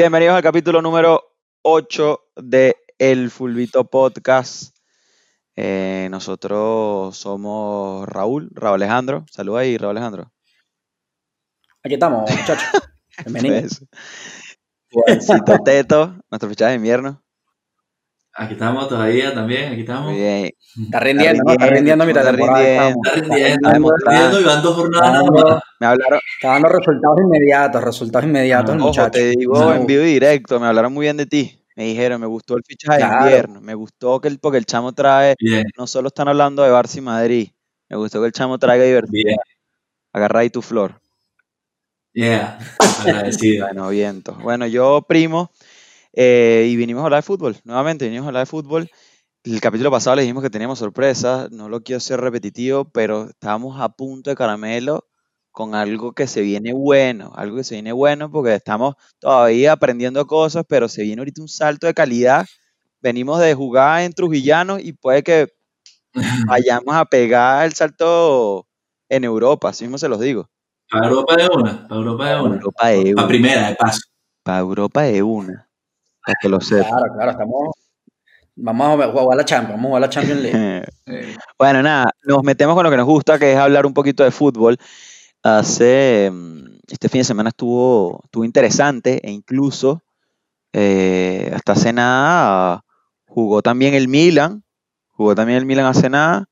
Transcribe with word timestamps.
Bienvenidos 0.00 0.34
al 0.34 0.42
capítulo 0.42 0.80
número 0.80 1.36
8 1.60 2.30
de 2.36 2.74
El 2.98 3.30
Fulvito 3.30 3.84
Podcast. 3.84 4.74
Eh, 5.54 6.08
nosotros 6.10 7.14
somos 7.14 8.08
Raúl, 8.08 8.48
Raúl 8.54 8.76
Alejandro. 8.76 9.26
Saluda 9.30 9.60
ahí, 9.60 9.76
Raúl 9.76 9.98
Alejandro. 9.98 10.32
Aquí 11.84 11.92
estamos, 11.92 12.30
muchachos. 12.30 12.64
Bienvenidos. 13.26 13.84
Juancito 14.90 15.58
Teto, 15.62 16.16
nuestro 16.30 16.48
fichaje 16.48 16.70
de 16.70 16.76
invierno. 16.76 17.22
Aquí 18.32 18.52
estamos 18.54 18.88
todavía 18.88 19.34
también, 19.34 19.72
aquí 19.72 19.80
estamos. 19.80 20.14
Bien. 20.14 20.50
Está 20.84 21.00
rindiendo, 21.00 21.42
¿no? 21.44 21.52
Está 21.52 21.66
rindiendo 21.66 22.04
a 22.04 22.06
mitad 22.06 22.22
de 22.22 22.30
Está 22.30 22.36
temporada. 22.38 22.64
rindiendo. 22.64 23.00
Está 23.04 24.10
rindiendo, 24.10 24.40
y 24.40 24.44
van 24.44 24.62
dos 24.62 24.76
jornadas 24.76 25.08
Está 25.08 25.18
nada 25.22 25.30
más. 25.52 25.62
Me 25.80 25.86
hablaron, 25.86 26.20
Está 26.36 26.48
dando 26.52 26.68
resultados 26.68 27.18
inmediatos, 27.24 27.84
resultados 27.84 28.26
inmediatos, 28.28 28.70
Ah, 28.70 28.74
el 28.74 28.80
ojo, 28.80 28.88
muchacho. 28.88 29.10
te 29.10 29.30
digo 29.30 29.58
No, 29.58 29.74
en 29.74 29.86
vivo 29.86 30.02
y 30.04 30.06
directo, 30.12 30.60
me 30.60 30.66
hablaron 30.68 30.92
muy 30.94 31.06
bien 31.06 31.16
de 31.16 31.26
ti. 31.26 31.56
Me 31.76 31.84
dijeron, 31.86 32.20
me 32.20 32.26
gustó 32.26 32.56
el 32.56 32.62
fichaje 32.64 32.98
Claro. 32.98 33.14
de 33.24 33.30
invierno. 33.30 33.60
Me 33.60 33.74
gustó 33.74 34.20
que 34.20 34.28
el, 34.28 34.38
porque 34.38 34.58
el 34.58 34.66
chamo 34.66 34.92
trae, 34.92 35.34
Bien, 35.40 35.64
no 35.76 35.86
solo 35.86 36.08
están 36.08 36.28
hablando 36.28 36.62
de 36.62 36.70
Barça 36.70 36.98
y 36.98 37.00
Madrid. 37.00 37.48
Me 37.88 37.96
gustó 37.96 38.20
que 38.20 38.26
el 38.26 38.32
chamo 38.32 38.58
traiga 38.58 38.84
diversidad. 38.84 39.36
Agarra 40.12 40.40
ahí 40.40 40.50
tu 40.50 40.62
flor. 40.62 41.00
yeah. 42.12 42.58
Agradecido. 43.04 43.66
Bueno, 43.66 43.88
viento. 43.88 44.34
Bueno, 44.42 44.66
yo, 44.66 45.02
primo, 45.08 45.50
eh, 46.22 46.66
y 46.70 46.76
vinimos 46.76 47.00
a 47.02 47.04
hablar 47.06 47.18
de 47.22 47.26
fútbol. 47.26 47.56
Nuevamente, 47.64 48.04
vinimos 48.06 48.26
a 48.26 48.28
hablar 48.28 48.42
de 48.42 48.50
fútbol. 48.50 48.90
El 49.44 49.60
capítulo 49.60 49.90
pasado 49.90 50.16
le 50.16 50.22
dijimos 50.22 50.42
que 50.42 50.50
teníamos 50.50 50.78
sorpresas. 50.80 51.50
No 51.50 51.68
lo 51.70 51.82
quiero 51.82 52.00
ser 52.00 52.20
repetitivo, 52.20 52.84
pero 52.86 53.30
estábamos 53.30 53.80
a 53.80 53.88
punto 53.90 54.30
de 54.30 54.36
caramelo 54.36 55.06
con 55.50 55.74
algo 55.74 56.12
que 56.12 56.26
se 56.26 56.42
viene 56.42 56.72
bueno. 56.74 57.32
Algo 57.36 57.56
que 57.56 57.64
se 57.64 57.76
viene 57.76 57.92
bueno 57.92 58.30
porque 58.30 58.54
estamos 58.54 58.96
todavía 59.18 59.72
aprendiendo 59.72 60.26
cosas, 60.26 60.64
pero 60.68 60.88
se 60.88 61.02
viene 61.04 61.20
ahorita 61.22 61.42
un 61.42 61.48
salto 61.48 61.86
de 61.86 61.94
calidad. 61.94 62.46
Venimos 63.00 63.40
de 63.40 63.54
jugar 63.54 64.02
en 64.02 64.12
Trujillano 64.12 64.78
y 64.78 64.92
puede 64.92 65.22
que 65.22 65.48
vayamos 66.48 66.94
a 66.94 67.04
pegar 67.06 67.66
el 67.66 67.72
salto 67.74 68.66
en 69.08 69.24
Europa. 69.24 69.70
Así 69.70 69.84
mismo 69.84 69.98
se 69.98 70.08
los 70.08 70.20
digo. 70.20 70.50
Para 70.90 71.08
Europa 71.08 71.36
de 71.36 71.48
una, 71.56 71.88
para 71.88 72.00
Europa 72.00 72.28
de 72.30 72.40
una. 72.42 72.54
Europa 72.56 72.88
de 72.88 73.14
Para 73.14 73.26
una. 73.26 73.28
primera, 73.28 73.68
de 73.70 73.76
paso. 73.76 74.00
Para 74.44 74.58
Europa 74.60 75.02
de 75.02 75.22
una. 75.22 75.69
Para 76.24 76.36
que 76.40 76.48
lo 76.48 76.60
sepa. 76.60 76.88
Claro, 76.88 77.12
claro, 77.14 77.30
estamos. 77.30 77.70
Vamos 78.56 79.00
a 79.00 79.08
jugar 79.08 79.36
la 79.36 79.44
Champions, 79.44 79.76
vamos 79.76 79.84
a 79.84 79.88
jugar 79.88 80.00
la 80.02 80.10
Champions 80.10 80.40
League. 80.42 80.84
Eh, 81.06 81.36
Bueno, 81.58 81.82
nada, 81.82 82.12
nos 82.24 82.42
metemos 82.42 82.74
con 82.74 82.84
lo 82.84 82.90
que 82.90 82.96
nos 82.96 83.06
gusta, 83.06 83.38
que 83.38 83.52
es 83.52 83.58
hablar 83.58 83.86
un 83.86 83.94
poquito 83.94 84.22
de 84.22 84.30
fútbol. 84.30 84.76
Hace, 85.42 86.30
mm, 86.30 86.78
este 86.88 87.08
fin 87.08 87.20
de 87.20 87.24
semana 87.24 87.48
estuvo, 87.48 88.20
estuvo 88.24 88.44
interesante 88.44 89.20
e 89.26 89.30
incluso 89.30 90.02
eh, 90.72 91.50
hasta 91.54 91.72
hace 91.72 91.92
nada 91.92 92.84
jugó 93.26 93.62
también 93.62 93.94
el 93.94 94.08
Milan, 94.08 94.62
jugó 95.08 95.34
también 95.34 95.58
el 95.58 95.66
Milan 95.66 95.86
hace 95.86 96.10
nada, 96.10 96.46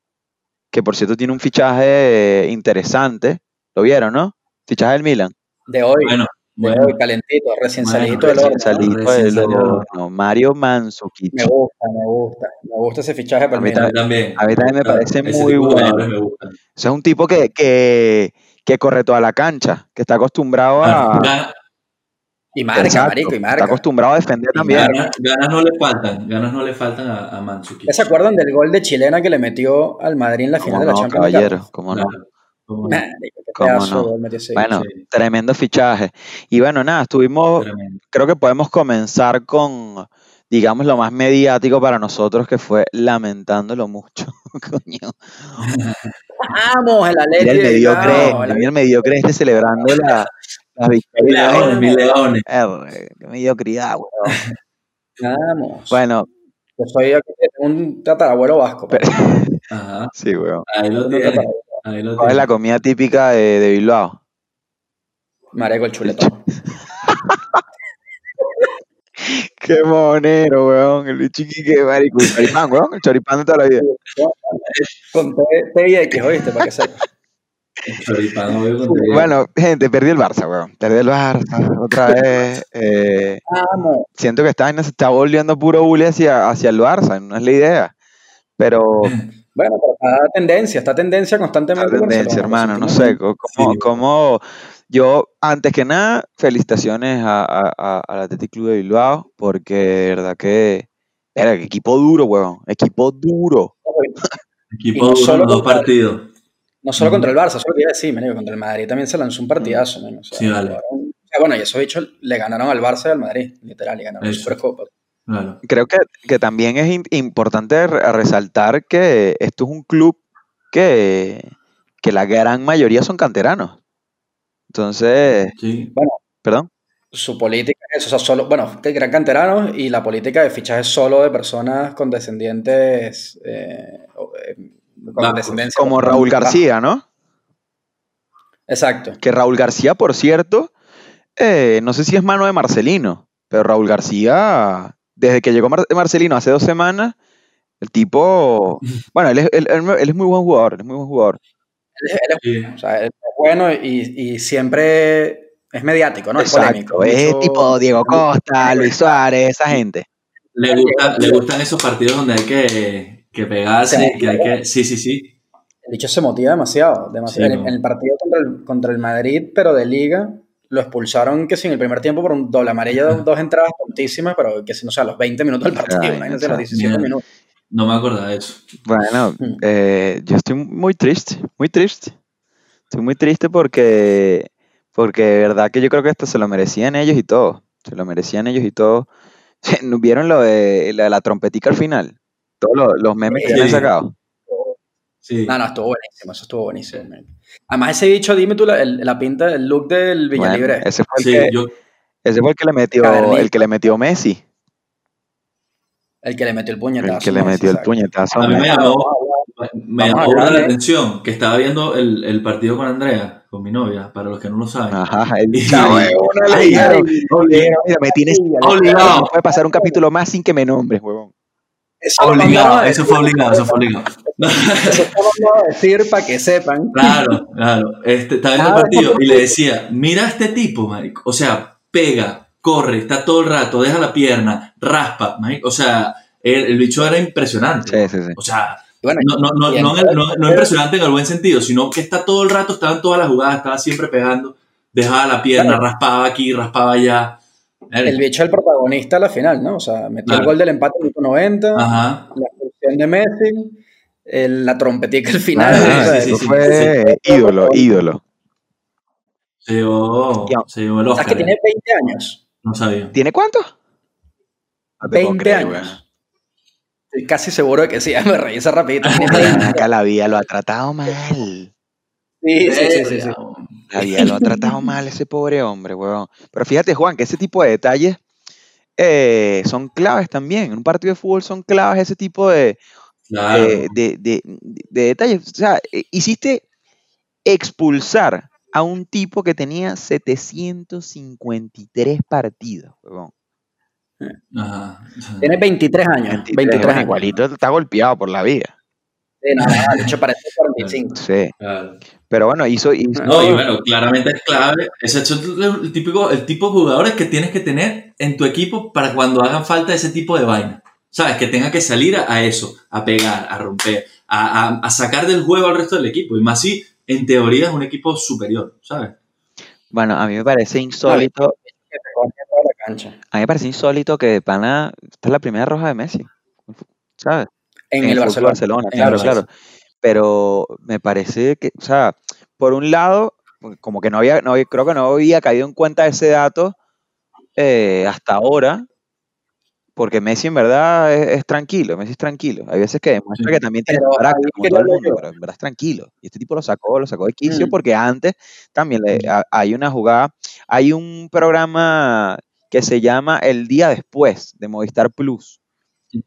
que 0.71 0.81
por 0.81 0.95
cierto 0.95 1.15
tiene 1.15 1.33
un 1.33 1.39
fichaje 1.39 2.47
interesante, 2.49 3.39
lo 3.75 3.83
vieron, 3.83 4.13
¿no? 4.13 4.35
Fichaje 4.67 4.93
del 4.93 5.03
Milan. 5.03 5.31
De 5.67 5.83
hoy, 5.83 6.03
bueno, 6.07 6.25
bueno. 6.61 6.85
hoy, 6.85 6.93
calentito, 6.97 7.49
recién 7.61 7.85
Bueno, 7.85 7.99
salidito 7.99 8.27
del 8.27 8.35
recién 8.35 8.51
horno. 8.53 8.59
Salito 8.59 8.97
recién 8.97 9.35
del 9.35 9.53
horno, 9.53 10.09
Mario 10.09 10.53
Mandzukic. 10.53 11.33
Me 11.33 11.43
gusta, 11.45 11.85
me 11.93 12.05
gusta. 12.05 12.47
Me 12.63 12.75
gusta 12.77 13.01
ese 13.01 13.13
fichaje 13.13 13.47
para 13.49 13.61
mí. 13.61 13.71
También. 13.73 14.33
A 14.37 14.45
mí 14.45 14.55
también 14.55 14.75
me 14.75 14.83
parece 14.83 15.23
muy 15.23 15.57
bueno. 15.57 16.21
gustan. 16.21 16.49
Ese 16.75 16.87
es 16.87 16.93
un 16.93 17.01
tipo 17.01 17.27
que, 17.27 17.49
que, 17.49 18.33
que 18.65 18.77
corre 18.77 19.03
toda 19.03 19.21
la 19.21 19.33
cancha, 19.33 19.87
que 19.93 20.01
está 20.03 20.15
acostumbrado 20.15 20.83
a... 20.83 21.19
Gana- 21.23 21.53
Y 22.55 22.63
marca, 22.63 22.81
Exacto, 22.81 23.09
marico, 23.09 23.31
y 23.31 23.35
Está 23.35 23.47
marca. 23.47 23.65
acostumbrado 23.65 24.13
a 24.13 24.15
defender 24.17 24.49
Y 24.53 24.57
también. 24.57 24.79
Ganas, 24.91 25.11
ganas 25.19 25.49
no 25.49 25.61
le 25.61 25.69
faltan, 25.79 26.27
ganas 26.27 26.51
no 26.51 26.63
le 26.65 26.73
faltan 26.73 27.07
a, 27.07 27.29
a 27.29 27.41
Mandzukic. 27.41 27.87
¿Ya 27.87 27.93
se 27.93 28.01
acuerdan 28.01 28.35
del 28.35 28.51
gol 28.53 28.71
de 28.71 28.81
chilena 28.81 29.21
que 29.21 29.29
le 29.29 29.37
metió 29.39 30.01
al 30.01 30.15
Madrid 30.15 30.45
en 30.45 30.51
la 30.53 30.57
¿Cómo 30.57 30.65
final 30.71 30.79
de 30.81 30.85
la 30.87 30.93
Champions 30.93 31.13
League? 31.31 31.33
caballero? 31.47 31.67
¿Cómo 31.71 31.95
no? 31.95 32.05
Claro. 32.07 32.25
¿Cómo 32.69 32.83
no? 32.83 32.89
Marico, 32.89 33.41
qué 33.45 33.51
¿Cómo 33.53 33.67
pedazo 33.69 34.17
de 34.17 34.29
no? 34.29 34.39
Bueno, 34.53 34.81
Sí. 34.83 35.05
tremendo 35.09 35.53
fichaje. 35.55 36.11
Y 36.49 36.59
bueno, 36.59 36.83
nada, 36.83 37.01
estuvimos, 37.01 37.63
Tremendo. 37.65 37.99
creo 38.11 38.27
que 38.27 38.35
podemos 38.35 38.69
comenzar 38.69 39.43
con, 39.45 40.05
digamos, 40.51 40.85
lo 40.85 40.95
más 40.95 41.11
mediático 41.11 41.81
para 41.81 41.97
nosotros, 41.97 42.47
que 42.47 42.59
fue 42.59 42.85
lamentándolo 42.91 43.87
mucho. 43.87 44.27
Coño. 44.85 45.11
Vamos, 46.75 47.09
el 47.09 47.19
Atlético. 47.19 47.51
el 47.51 47.57
mediocre, 47.63 48.33
vamos, 48.33 48.49
el 48.49 48.71
mediocre 48.71 49.17
este 49.17 49.33
celebrando 49.33 49.95
la, 49.95 50.25
la 50.75 50.87
victoria. 50.87 51.51
Leones, 51.51 51.79
mis 51.79 51.95
leones. 51.95 52.43
Eh, 52.47 53.09
Qué 53.19 53.27
mediocridad, 53.27 53.95
weón. 53.97 54.35
Vamos. 55.21 55.89
Bueno, 55.89 56.25
Yo 56.77 56.85
soy 56.85 57.13
un 57.57 58.03
tatarabuelo 58.03 58.57
vasco. 58.59 58.87
Pero- 58.87 59.09
Ajá. 59.71 60.07
sí, 60.13 60.35
weón. 60.35 60.63
Ahí 60.77 60.89
lo 60.89 61.09
¿Cuál 61.83 62.29
es 62.29 62.35
la 62.35 62.47
comida 62.47 62.79
típica 62.79 63.29
de, 63.29 63.59
de 63.59 63.71
Bilbao? 63.71 64.21
Marico, 65.53 65.85
el 65.85 65.91
chuletón. 65.91 66.43
Qué 69.59 69.83
monero, 69.83 70.67
weón. 70.67 71.07
El 71.07 71.29
chiquique, 71.31 71.83
marico. 71.83 72.17
El 72.21 72.29
choripán, 72.29 72.71
weón. 72.71 72.93
El 72.93 73.01
choripán 73.01 73.39
de 73.39 73.45
toda 73.45 73.57
la 73.59 73.67
vida. 73.67 73.81
Con 75.11 75.35
T, 75.35 75.41
T 75.75 75.89
y 75.89 75.95
X, 75.95 76.21
¿oíste? 76.21 76.51
Para 76.51 76.65
que 76.65 76.71
sepas. 76.71 77.09
Bueno, 79.13 79.45
gente, 79.55 79.89
perdí 79.89 80.09
el 80.09 80.17
Barça, 80.17 80.49
weón. 80.49 80.75
Perdí 80.77 80.97
el 80.97 81.07
Barça 81.07 81.83
otra 81.83 82.07
vez. 82.07 82.65
Eh, 82.73 83.39
siento 84.15 84.43
que 84.43 84.49
esta 84.49 84.65
vaina 84.65 84.83
se 84.83 84.89
está 84.89 85.09
volviendo 85.09 85.57
puro 85.57 85.83
bully 85.83 86.05
hacia, 86.05 86.49
hacia 86.49 86.69
el 86.69 86.79
Barça. 86.79 87.21
No 87.21 87.37
es 87.37 87.43
la 87.43 87.51
idea. 87.51 87.95
Pero 88.57 89.01
Bueno, 89.59 89.75
pero 89.81 89.93
está 89.93 90.27
tendencia, 90.33 90.79
está 90.79 90.95
tendencia 90.95 91.37
constantemente. 91.37 91.93
el 91.95 91.99
tendencia, 92.01 92.39
hermano. 92.39 92.77
No 92.77 92.87
sé. 92.87 93.17
Sí. 93.55 93.63
como 93.79 94.39
yo, 94.87 95.27
antes 95.41 95.73
que 95.73 95.83
nada, 95.83 96.23
felicitaciones 96.37 97.21
a, 97.23 97.43
a- 97.43 97.73
a- 97.77 98.01
al 98.07 98.19
Athletic 98.21 98.51
Club 98.51 98.69
de 98.69 98.77
Bilbao. 98.77 99.31
Porque 99.35 99.73
de 99.75 100.09
verdad 100.15 100.37
que. 100.37 100.87
Era 101.35 101.53
equipo 101.53 101.97
duro, 101.97 102.25
weón. 102.25 102.59
Equipo 102.67 103.11
duro. 103.11 103.75
Equipo 104.79 105.05
no 105.05 105.11
duro, 105.11 105.25
solo 105.25 105.45
dos 105.45 105.61
contra- 105.61 105.73
partidos. 105.77 106.21
No 106.81 106.93
solo 106.93 107.11
contra 107.11 107.31
el 107.31 107.37
Barça, 107.37 107.59
solo 107.59 107.73
quería 107.75 107.89
decir, 107.89 108.13
marico, 108.13 108.33
contra 108.35 108.53
el 108.53 108.59
Madrid 108.59 108.87
también 108.87 109.07
se 109.07 109.17
lanzó 109.17 109.41
un 109.41 109.47
partidazo, 109.49 109.99
man, 110.01 110.17
o 110.19 110.23
sea, 110.23 110.37
Sí, 110.37 110.47
vale. 110.49 110.69
jugaron- 110.69 110.81
o 111.11 111.27
sea, 111.27 111.39
bueno, 111.41 111.55
y 111.57 111.59
esos 111.59 111.79
bichos 111.81 112.09
le 112.21 112.37
ganaron 112.37 112.69
al 112.69 112.79
Barça 112.81 113.07
y 113.07 113.11
al 113.11 113.19
Madrid, 113.19 113.53
literal, 113.63 113.99
y 113.99 114.03
ganaron 114.05 114.25
la 114.25 114.31
Eso. 114.31 114.39
Supercopa. 114.41 114.83
Claro. 115.29 115.59
Creo 115.67 115.85
que, 115.85 115.97
que 116.27 116.39
también 116.39 116.77
es 116.77 116.99
importante 117.11 117.85
re- 117.87 118.11
resaltar 118.11 118.85
que 118.85 119.35
esto 119.39 119.65
es 119.65 119.69
un 119.69 119.83
club 119.83 120.17
que, 120.71 121.51
que 122.01 122.11
la 122.11 122.25
gran 122.25 122.63
mayoría 122.65 123.03
son 123.03 123.15
canteranos. 123.17 123.79
Entonces, 124.69 125.51
Sí. 125.59 125.93
perdón. 126.41 126.69
Su 127.11 127.37
política 127.39 127.79
es, 127.95 128.05
o 128.05 128.09
sea, 128.09 128.19
solo, 128.19 128.47
bueno, 128.47 128.81
que 128.83 128.91
gran 128.91 129.09
canterano 129.09 129.73
y 129.73 129.89
la 129.89 130.03
política 130.03 130.43
de 130.43 130.51
fichaje 130.51 130.83
solo 130.83 131.23
de 131.23 131.31
personas 131.31 131.95
con 131.95 132.09
descendientes, 132.11 133.39
eh, 133.43 134.05
eh, 134.47 134.71
con 135.13 135.33
descendencia. 135.33 135.73
Como 135.79 136.01
Raúl 136.01 136.29
García, 136.29 136.79
¿no? 136.79 137.09
Exacto. 138.67 139.13
Que 139.19 139.31
Raúl 139.31 139.57
García, 139.57 139.95
por 139.95 140.13
cierto, 140.13 140.71
eh, 141.35 141.79
no 141.83 141.93
sé 141.93 142.03
si 142.03 142.15
es 142.15 142.23
mano 142.23 142.45
de 142.45 142.53
Marcelino, 142.53 143.27
pero 143.47 143.63
Raúl 143.63 143.87
García, 143.87 144.95
desde 145.19 145.41
que 145.41 145.51
llegó 145.53 145.69
Mar- 145.69 145.85
Marcelino 145.93 146.35
hace 146.35 146.51
dos 146.51 146.63
semanas, 146.63 147.13
el 147.79 147.91
tipo, 147.91 148.79
bueno, 149.13 149.29
él 149.29 149.39
es, 149.39 149.49
él- 149.51 149.67
él- 149.69 149.89
él 149.99 150.09
es 150.09 150.15
muy 150.15 150.25
buen 150.27 150.41
jugador, 150.43 150.73
él 150.75 150.79
es 150.81 150.85
muy 150.85 150.95
buen 150.95 151.07
jugador. 151.07 151.39
Él 151.95 152.09
es, 152.09 152.13
él 152.13 152.19
es- 152.31 152.39
Sí. 152.41 152.73
o 152.75 152.77
sea, 152.77 152.99
él 153.01 153.05
es 153.07 153.33
bueno 153.37 153.71
y, 153.71 154.13
y 154.15 154.39
siempre 154.39 155.49
es 155.71 155.83
mediático, 155.83 156.33
¿no? 156.33 156.41
Es 156.41 156.51
polémico. 156.51 157.03
Es 157.03 157.27
Mucho- 157.27 157.39
tipo 157.39 157.79
Diego 157.79 158.03
Costa, 158.05 158.73
Luis 158.75 158.95
Suárez, 158.95 159.49
esa 159.51 159.69
gente. 159.69 160.05
Le, 160.53 160.75
gusta- 160.75 161.17
le 161.19 161.29
gustan 161.29 161.61
esos 161.61 161.81
partidos 161.81 162.17
donde 162.17 162.33
hay 162.33 162.43
que, 162.43 163.27
que 163.31 163.45
pegarse, 163.45 163.97
Sí. 163.97 164.19
que 164.19 164.29
hay 164.29 164.37
que... 164.39 164.65
Sí, 164.65 164.83
sí, 164.83 164.97
sí. 164.97 165.21
El 165.83 165.91
bicho 165.93 166.07
se 166.07 166.21
motiva 166.21 166.51
demasiado. 166.51 167.09
demasiado. 167.11 167.47
Sí, 167.47 167.53
en, 167.53 167.61
no. 167.63 167.67
en 167.67 167.73
el 167.75 167.81
partido 167.81 168.15
contra 168.19 168.39
el, 168.39 168.63
contra 168.65 168.91
el 168.91 168.97
Madrid, 168.99 169.49
pero 169.55 169.73
de 169.73 169.85
liga, 169.85 170.33
lo 170.69 170.81
expulsaron 170.81 171.47
que 171.47 171.57
sí, 171.57 171.67
en 171.67 171.73
el 171.73 171.79
primer 171.79 171.99
tiempo 172.01 172.21
por 172.21 172.31
un 172.31 172.49
doble 172.51 172.71
amarillo, 172.71 173.07
dos, 173.07 173.25
dos 173.25 173.39
entradas 173.39 173.71
tontísimas, 173.77 174.35
pero 174.37 174.63
que 174.63 174.73
si 174.73 174.85
no, 174.85 174.89
o 174.89 174.91
sea, 174.91 175.03
a 175.03 175.07
los 175.07 175.17
20 175.17 175.43
minutos 175.43 175.65
del 175.65 175.73
partido, 175.73 176.01
Ay, 176.01 176.17
imagínate, 176.17 176.47
no 176.47 176.57
los 176.57 176.69
sé. 176.69 176.75
17 176.75 176.87
Mira. 176.89 177.01
minutos. 177.01 177.29
No 177.71 177.87
me 177.87 177.93
acordaba 177.93 178.27
de 178.29 178.37
eso. 178.37 178.55
Bueno, 178.85 179.35
Mm. 179.37 179.57
eh, 179.61 180.21
yo 180.23 180.35
estoy 180.35 180.55
muy 180.55 180.93
triste, 180.95 181.37
muy 181.57 181.69
triste. 181.69 182.13
Estoy 182.85 183.01
muy 183.01 183.15
triste 183.15 183.49
porque, 183.49 184.47
porque 184.93 185.23
de 185.23 185.39
verdad 185.39 185.69
que 185.71 185.79
yo 185.81 185.89
creo 185.89 186.01
que 186.01 186.09
esto 186.09 186.25
se 186.25 186.39
lo 186.39 186.47
merecían 186.47 186.95
ellos 186.95 187.15
y 187.17 187.23
todo. 187.23 187.63
Se 187.87 187.95
lo 187.95 188.05
merecían 188.05 188.47
ellos 188.47 188.63
y 188.63 188.71
todo. 188.71 189.07
¿Vieron 190.01 190.27
lo 190.27 190.41
de, 190.41 190.93
de 190.93 191.09
la 191.09 191.21
trompetica 191.21 191.69
al 191.69 191.75
final? 191.75 192.19
Todos 192.59 192.75
los, 192.75 192.87
los 193.01 193.15
memes 193.15 193.43
que 193.45 193.53
Sí. 193.53 193.59
han 193.61 193.69
sacado. 193.69 194.15
Sí. 195.29 195.45
No, 195.45 195.59
no, 195.59 195.65
estuvo 195.65 195.85
buenísimo, 195.85 196.31
eso 196.31 196.41
estuvo 196.41 196.63
buenísimo. 196.63 197.03
man. 197.07 197.23
Además, 197.67 197.91
ese 197.91 198.07
bicho, 198.09 198.35
dime 198.35 198.55
tú 198.55 198.65
la, 198.65 198.81
el- 198.81 198.97
la 198.97 199.19
pinta, 199.19 199.53
el 199.53 199.67
look 199.67 199.87
del 199.87 200.27
Villa 200.27 200.39
Bueno, 200.41 200.55
Libre. 200.55 200.81
ese 200.83 201.03
fue 201.03 201.17
el 201.19 201.23
Sí, 201.23 201.31
que, 201.31 201.49
yo, 201.53 201.65
Ese 202.23 202.39
fue 202.39 202.49
el 202.49 202.55
que 202.55 202.65
le 202.65 202.73
metió, 202.73 203.35
el 203.37 203.51
que 203.51 203.59
le 203.59 203.67
metió 203.67 203.95
Messi. 203.95 204.43
El 206.23 206.35
que 206.35 206.45
le 206.45 206.53
metió 206.53 206.73
el 206.73 206.79
puñetazo. 206.79 207.13
El 207.13 207.19
que 207.23 207.31
le 207.31 207.43
Messi, 207.43 207.51
metió 207.51 207.69
el 207.79 207.83
puñetazo. 207.85 208.41
A 208.41 208.47
mí 208.47 208.55
me 208.55 208.67
llamó, 208.69 208.95
me 209.85 210.07
llamó 210.07 210.33
la 210.33 210.45
atención 210.47 211.21
que 211.21 211.29
estaba 211.29 211.57
viendo 211.57 211.95
el, 211.95 212.23
el 212.23 212.41
partido 212.41 212.75
con 212.75 212.87
Andrea, 212.87 213.45
con 213.51 213.61
mi 213.61 213.71
novia, 213.71 214.11
para 214.11 214.29
los 214.31 214.39
que 214.39 214.49
no 214.49 214.57
lo 214.57 214.65
saben. 214.67 214.95
Ajá, 214.95 215.35
el 215.39 215.51
ay, 216.55 216.71
Mira, 217.47 217.97
me 218.01 218.09
tienes 218.15 218.39
Obligado. 218.63 219.19
No 219.21 219.25
puede 219.27 219.43
pasar 219.43 219.65
un 219.67 219.71
capítulo 219.71 220.09
más 220.09 220.27
sin 220.29 220.41
que 220.41 220.53
me 220.55 220.65
nombres, 220.65 220.99
huevón. 221.03 221.31
Eso 222.01 222.23
Obligado, 222.25 222.81
eso 222.83 223.05
fue 223.05 223.19
obligado, 223.19 223.51
eso 223.53 223.65
fue 223.65 223.77
obligado. 223.77 224.05
Eso 224.47 225.03
lo 225.03 225.23
mandaba 225.23 225.65
a 225.65 225.67
decir 225.67 226.09
para 226.09 226.25
que 226.25 226.39
sepan. 226.39 226.91
Claro, 226.93 227.47
claro. 227.55 227.91
Este, 228.05 228.35
estaba 228.35 228.55
viendo 228.55 228.69
el 228.71 228.77
Ah, 228.77 228.81
partido 228.81 229.13
y 229.19 229.25
le 229.25 229.37
decía, 229.41 229.87
mira 229.91 230.25
a 230.25 230.29
este 230.29 230.47
tipo, 230.49 230.87
marico. 230.87 231.21
O 231.25 231.33
sea, 231.33 231.77
pega, 231.91 232.47
corre, 232.61 232.99
está 232.99 233.25
todo 233.25 233.41
el 233.41 233.49
rato, 233.49 233.81
deja 233.81 233.97
la 233.99 234.13
pierna, 234.13 234.73
raspa, 234.79 235.37
marico. 235.39 235.67
O 235.67 235.71
sea, 235.71 236.13
el, 236.41 236.65
el 236.65 236.77
bicho 236.77 237.05
era 237.05 237.17
impresionante. 237.19 238.07
Sí, 238.07 238.17
sí, 238.17 238.23
sí. 238.27 238.33
O 238.37 238.41
sea, 238.41 238.77
Bueno, 239.01 239.19
no, 239.25 239.35
no, 239.37 239.71
no, 239.71 239.93
no, 239.95 240.13
no- 240.13 240.35
no 240.35 240.49
impresionante 240.49 240.97
en 240.97 241.03
el 241.03 241.11
buen 241.11 241.25
sentido, 241.25 241.61
sino 241.61 241.89
que 241.89 242.01
está 242.01 242.25
todo 242.25 242.43
el 242.43 242.49
rato, 242.49 242.73
estaba 242.73 242.95
en 242.95 243.01
todas 243.01 243.19
las 243.19 243.29
jugadas, 243.29 243.55
estaba 243.57 243.77
siempre 243.77 244.07
pegando, 244.09 244.57
dejaba 244.91 245.25
la 245.27 245.41
pierna, 245.41 245.69
Claro. 245.77 245.83
raspaba 245.83 246.25
aquí, 246.25 246.51
raspaba 246.53 246.93
allá. 246.93 247.39
el 247.91 248.17
bicho 248.17 248.43
es 248.43 248.47
el 248.47 248.49
protagonista 248.51 249.15
a 249.15 249.19
la 249.21 249.29
final, 249.29 249.63
¿no? 249.63 249.77
O 249.77 249.79
sea, 249.79 250.09
metió 250.09 250.25
Claro. 250.27 250.41
el 250.41 250.45
gol 250.47 250.57
del 250.57 250.69
empate 250.69 250.93
en 250.99 251.01
el 251.07 251.13
minuto 251.13 251.21
90, 251.21 251.75
Ajá. 251.77 252.27
la 252.35 252.45
expulsión 252.47 252.97
de 252.97 253.07
Messi, 253.07 253.85
el- 254.31 254.65
la 254.65 254.77
trompetica 254.77 255.31
al 255.31 255.39
final. 255.39 255.73
Ah, 255.75 256.19
sí, 256.21 256.35
sí, 256.35 256.45
fue 256.45 257.17
ídolo, 257.23 257.69
ídolo. 257.73 258.23
Se 259.57 259.73
llevó, 259.73 260.47
se 260.67 260.81
llevó 260.81 261.01
el 261.01 261.07
¿Sabes 261.07 261.19
Oscar. 261.19 261.27
que 261.27 261.35
tiene 261.35 261.57
20 261.63 261.91
años? 262.03 262.47
No 262.63 262.73
sabía. 262.73 263.11
¿Tiene 263.11 263.31
cuánto? 263.31 263.59
No 265.01 265.09
te 265.09 265.19
puedo 265.19 265.27
20 265.29 265.37
creer, 265.43 265.57
años. 265.59 266.05
Estoy 267.11 267.25
casi 267.27 267.51
seguro 267.51 267.81
de 267.83 267.87
que 267.87 268.01
sí, 268.01 268.13
me 268.25 268.37
reí 268.37 268.57
esa 268.57 268.71
rapidito. 268.71 269.09
Tiene 269.09 269.25
Weón, 269.31 269.43
20. 269.59 269.65
Acá 269.65 269.87
la 269.87 270.03
vida 270.03 270.27
lo 270.27 270.37
ha 270.37 270.43
tratado 270.43 270.93
mal. 270.93 271.09
Sí, 272.41 272.71
sí, 272.71 272.71
sí, 272.71 273.05
sí, 273.05 273.21
sí. 273.21 273.29
La 273.91 274.01
vida 274.01 274.23
lo 274.25 274.35
ha 274.35 274.39
tratado 274.39 274.81
mal 274.81 275.07
ese 275.07 275.25
pobre 275.25 275.61
hombre, 275.63 275.93
weón. 275.93 276.27
Pero 276.51 276.65
fíjate, 276.65 276.93
Juan, 276.93 277.17
que 277.17 277.23
ese 277.23 277.37
tipo 277.37 277.63
de 277.63 277.71
detalles 277.71 278.17
eh, 278.97 279.63
son 279.65 279.87
claves 279.89 280.29
también. 280.29 280.65
En 280.71 280.73
un 280.77 280.83
partido 280.83 281.13
de 281.13 281.19
fútbol 281.19 281.41
son 281.41 281.63
claves 281.63 282.01
ese 282.03 282.15
tipo 282.15 282.49
de, 282.49 282.77
Claro. 283.29 283.63
de, 283.63 283.87
de- 283.93 284.17
de- 284.19 284.41
de 284.43 285.01
detalles. 285.03 285.47
O 285.47 285.51
sea, 285.55 285.79
eh, 285.91 286.03
hiciste 286.11 286.63
expulsar 287.45 288.49
a 288.73 288.81
un 288.83 289.05
tipo 289.05 289.43
que 289.43 289.53
tenía 289.55 289.95
753 289.95 292.19
partidos, 292.27 292.93
weón. 293.03 293.29
Ajá. 294.57 294.99
Tiene 295.39 295.55
23 295.57 296.07
años. 296.07 296.27
23, 296.29 296.55
23 296.55 296.81
bueno, 296.81 296.91
años. 296.91 297.03
Igualito 297.03 297.45
está 297.45 297.69
golpeado 297.69 298.17
por 298.17 298.29
la 298.29 298.43
vida. 298.43 298.75
Sí, 299.41 299.55
no, 299.55 299.63
no, 299.65 299.71
de 299.95 300.03
hecho 300.03 300.19
parece 300.19 300.41
45. 300.57 301.15
Sí. 301.15 301.49
Claro. 301.57 301.97
Pero 302.27 302.47
bueno, 302.47 302.67
hizo. 302.67 302.93
hizo- 302.93 303.23
No, 303.23 303.41
y 303.47 303.53
bueno, 303.53 303.79
claramente 303.79 304.31
es 304.35 304.43
clave. 304.43 304.89
Ese 305.01 305.19
es 305.19 305.31
el, 305.31 305.63
el 305.63 305.91
típico, 305.93 306.29
el 306.31 306.45
tipo 306.45 306.65
de 306.67 306.73
jugadores 306.73 307.13
que 307.13 307.23
tienes 307.25 307.51
que 307.51 307.61
tener 307.61 308.13
en 308.19 308.35
tu 308.35 308.43
equipo 308.43 308.91
para 308.91 309.13
cuando 309.15 309.41
hagan 309.41 309.63
falta 309.65 309.93
ese 309.93 310.09
tipo 310.09 310.37
de 310.37 310.43
vaina. 310.45 310.83
¿Sabes? 311.11 311.37
Que 311.37 311.47
tenga 311.47 311.71
que 311.71 311.81
salir 311.81 312.15
a, 312.17 312.31
a 312.31 312.43
eso, 312.43 312.75
a 312.89 313.03
pegar, 313.03 313.47
a 313.49 313.57
romper, 313.57 314.05
a, 314.27 314.67
a- 314.67 314.79
a 314.79 314.89
sacar 314.91 315.25
del 315.27 315.43
juego 315.43 315.67
al 315.67 315.75
resto 315.77 315.95
del 315.95 316.05
equipo. 316.05 316.37
Y 316.37 316.41
más 316.41 316.61
si, 316.61 316.83
en 317.07 317.25
teoría, 317.25 317.67
es 317.67 317.73
un 317.73 317.81
equipo 317.83 318.15
superior, 318.15 318.77
¿sabes? 318.81 319.11
Bueno, 319.89 320.15
a 320.15 320.27
mí 320.27 320.35
me 320.35 320.43
parece 320.43 320.79
insólito. 320.79 321.55
A 322.87 323.37
mí 323.37 323.41
me 323.41 323.47
parece 323.47 323.67
insólito 323.67 324.17
que 324.17 324.27
de 324.27 324.41
pana. 324.41 324.91
Esta 325.01 325.29
es 325.29 325.31
la 325.31 325.39
primera 325.39 325.65
roja 325.65 325.87
de 325.87 325.93
Messi. 325.93 326.25
¿Sabes? 327.17 327.47
En, 327.89 328.03
en 328.03 328.09
el 328.11 328.19
Barcelona. 328.19 328.53
En 328.59 328.63
el 328.63 328.67
claro, 328.91 329.11
Barcelona. 329.11 329.19
claro. 329.21 329.47
Pero 330.01 330.67
me 330.81 330.99
parece 330.99 331.57
que, 331.57 331.71
o 331.77 331.81
sea, 331.81 332.15
por 332.57 332.73
un 332.73 332.89
lado, 332.91 333.33
como 333.81 333.99
que 333.99 334.09
no 334.09 334.19
había, 334.19 334.41
no 334.41 334.51
había- 334.53 334.65
creo 334.65 334.85
que 334.85 334.93
no 334.93 335.11
había 335.13 335.41
caído 335.41 335.65
en 335.67 335.73
cuenta 335.73 336.07
ese 336.07 336.29
dato 336.29 336.75
eh, 337.55 338.05
hasta 338.07 338.35
ahora, 338.35 338.85
porque 339.99 340.21
Messi 340.21 340.47
en 340.47 340.53
verdad 340.53 341.13
es, 341.13 341.27
es 341.39 341.45
tranquilo, 341.45 341.97
Messi 341.97 342.11
es 342.13 342.17
tranquilo. 342.17 342.63
Hay 342.69 342.79
veces 342.79 343.01
que 343.01 343.11
demuestra 343.11 343.49
Sí. 343.49 343.53
que 343.55 343.59
también 343.59 343.83
tiene 343.83 343.99
Pero 343.99 344.11
carácter, 344.17 344.49
como 344.53 344.69
todo 344.69 344.79
el 344.79 344.85
mundo, 344.87 345.11
pero 345.15 345.27
en 345.27 345.39
verdad 345.41 345.53
es 345.55 345.57
tranquilo. 345.57 346.13
Y 346.21 346.27
este 346.27 346.39
tipo 346.39 346.55
lo 346.55 346.61
sacó, 346.61 346.99
lo 347.01 347.05
sacó 347.07 347.25
de 347.27 347.33
quicio 347.33 347.67
Mm. 347.67 347.69
porque 347.69 347.93
antes 347.93 348.33
también 348.71 349.01
le- 349.05 349.27
ha- 349.29 349.43
hay 349.51 349.73
una 349.73 349.91
jugada, 349.91 350.33
hay 350.69 350.93
un 350.93 351.27
programa 351.29 352.37
que 352.71 352.81
se 352.81 353.01
llama 353.01 353.39
El 353.39 353.67
Día 353.67 353.89
Después 353.89 354.53
de 354.57 354.69
Movistar 354.69 355.11
Plus. 355.11 355.59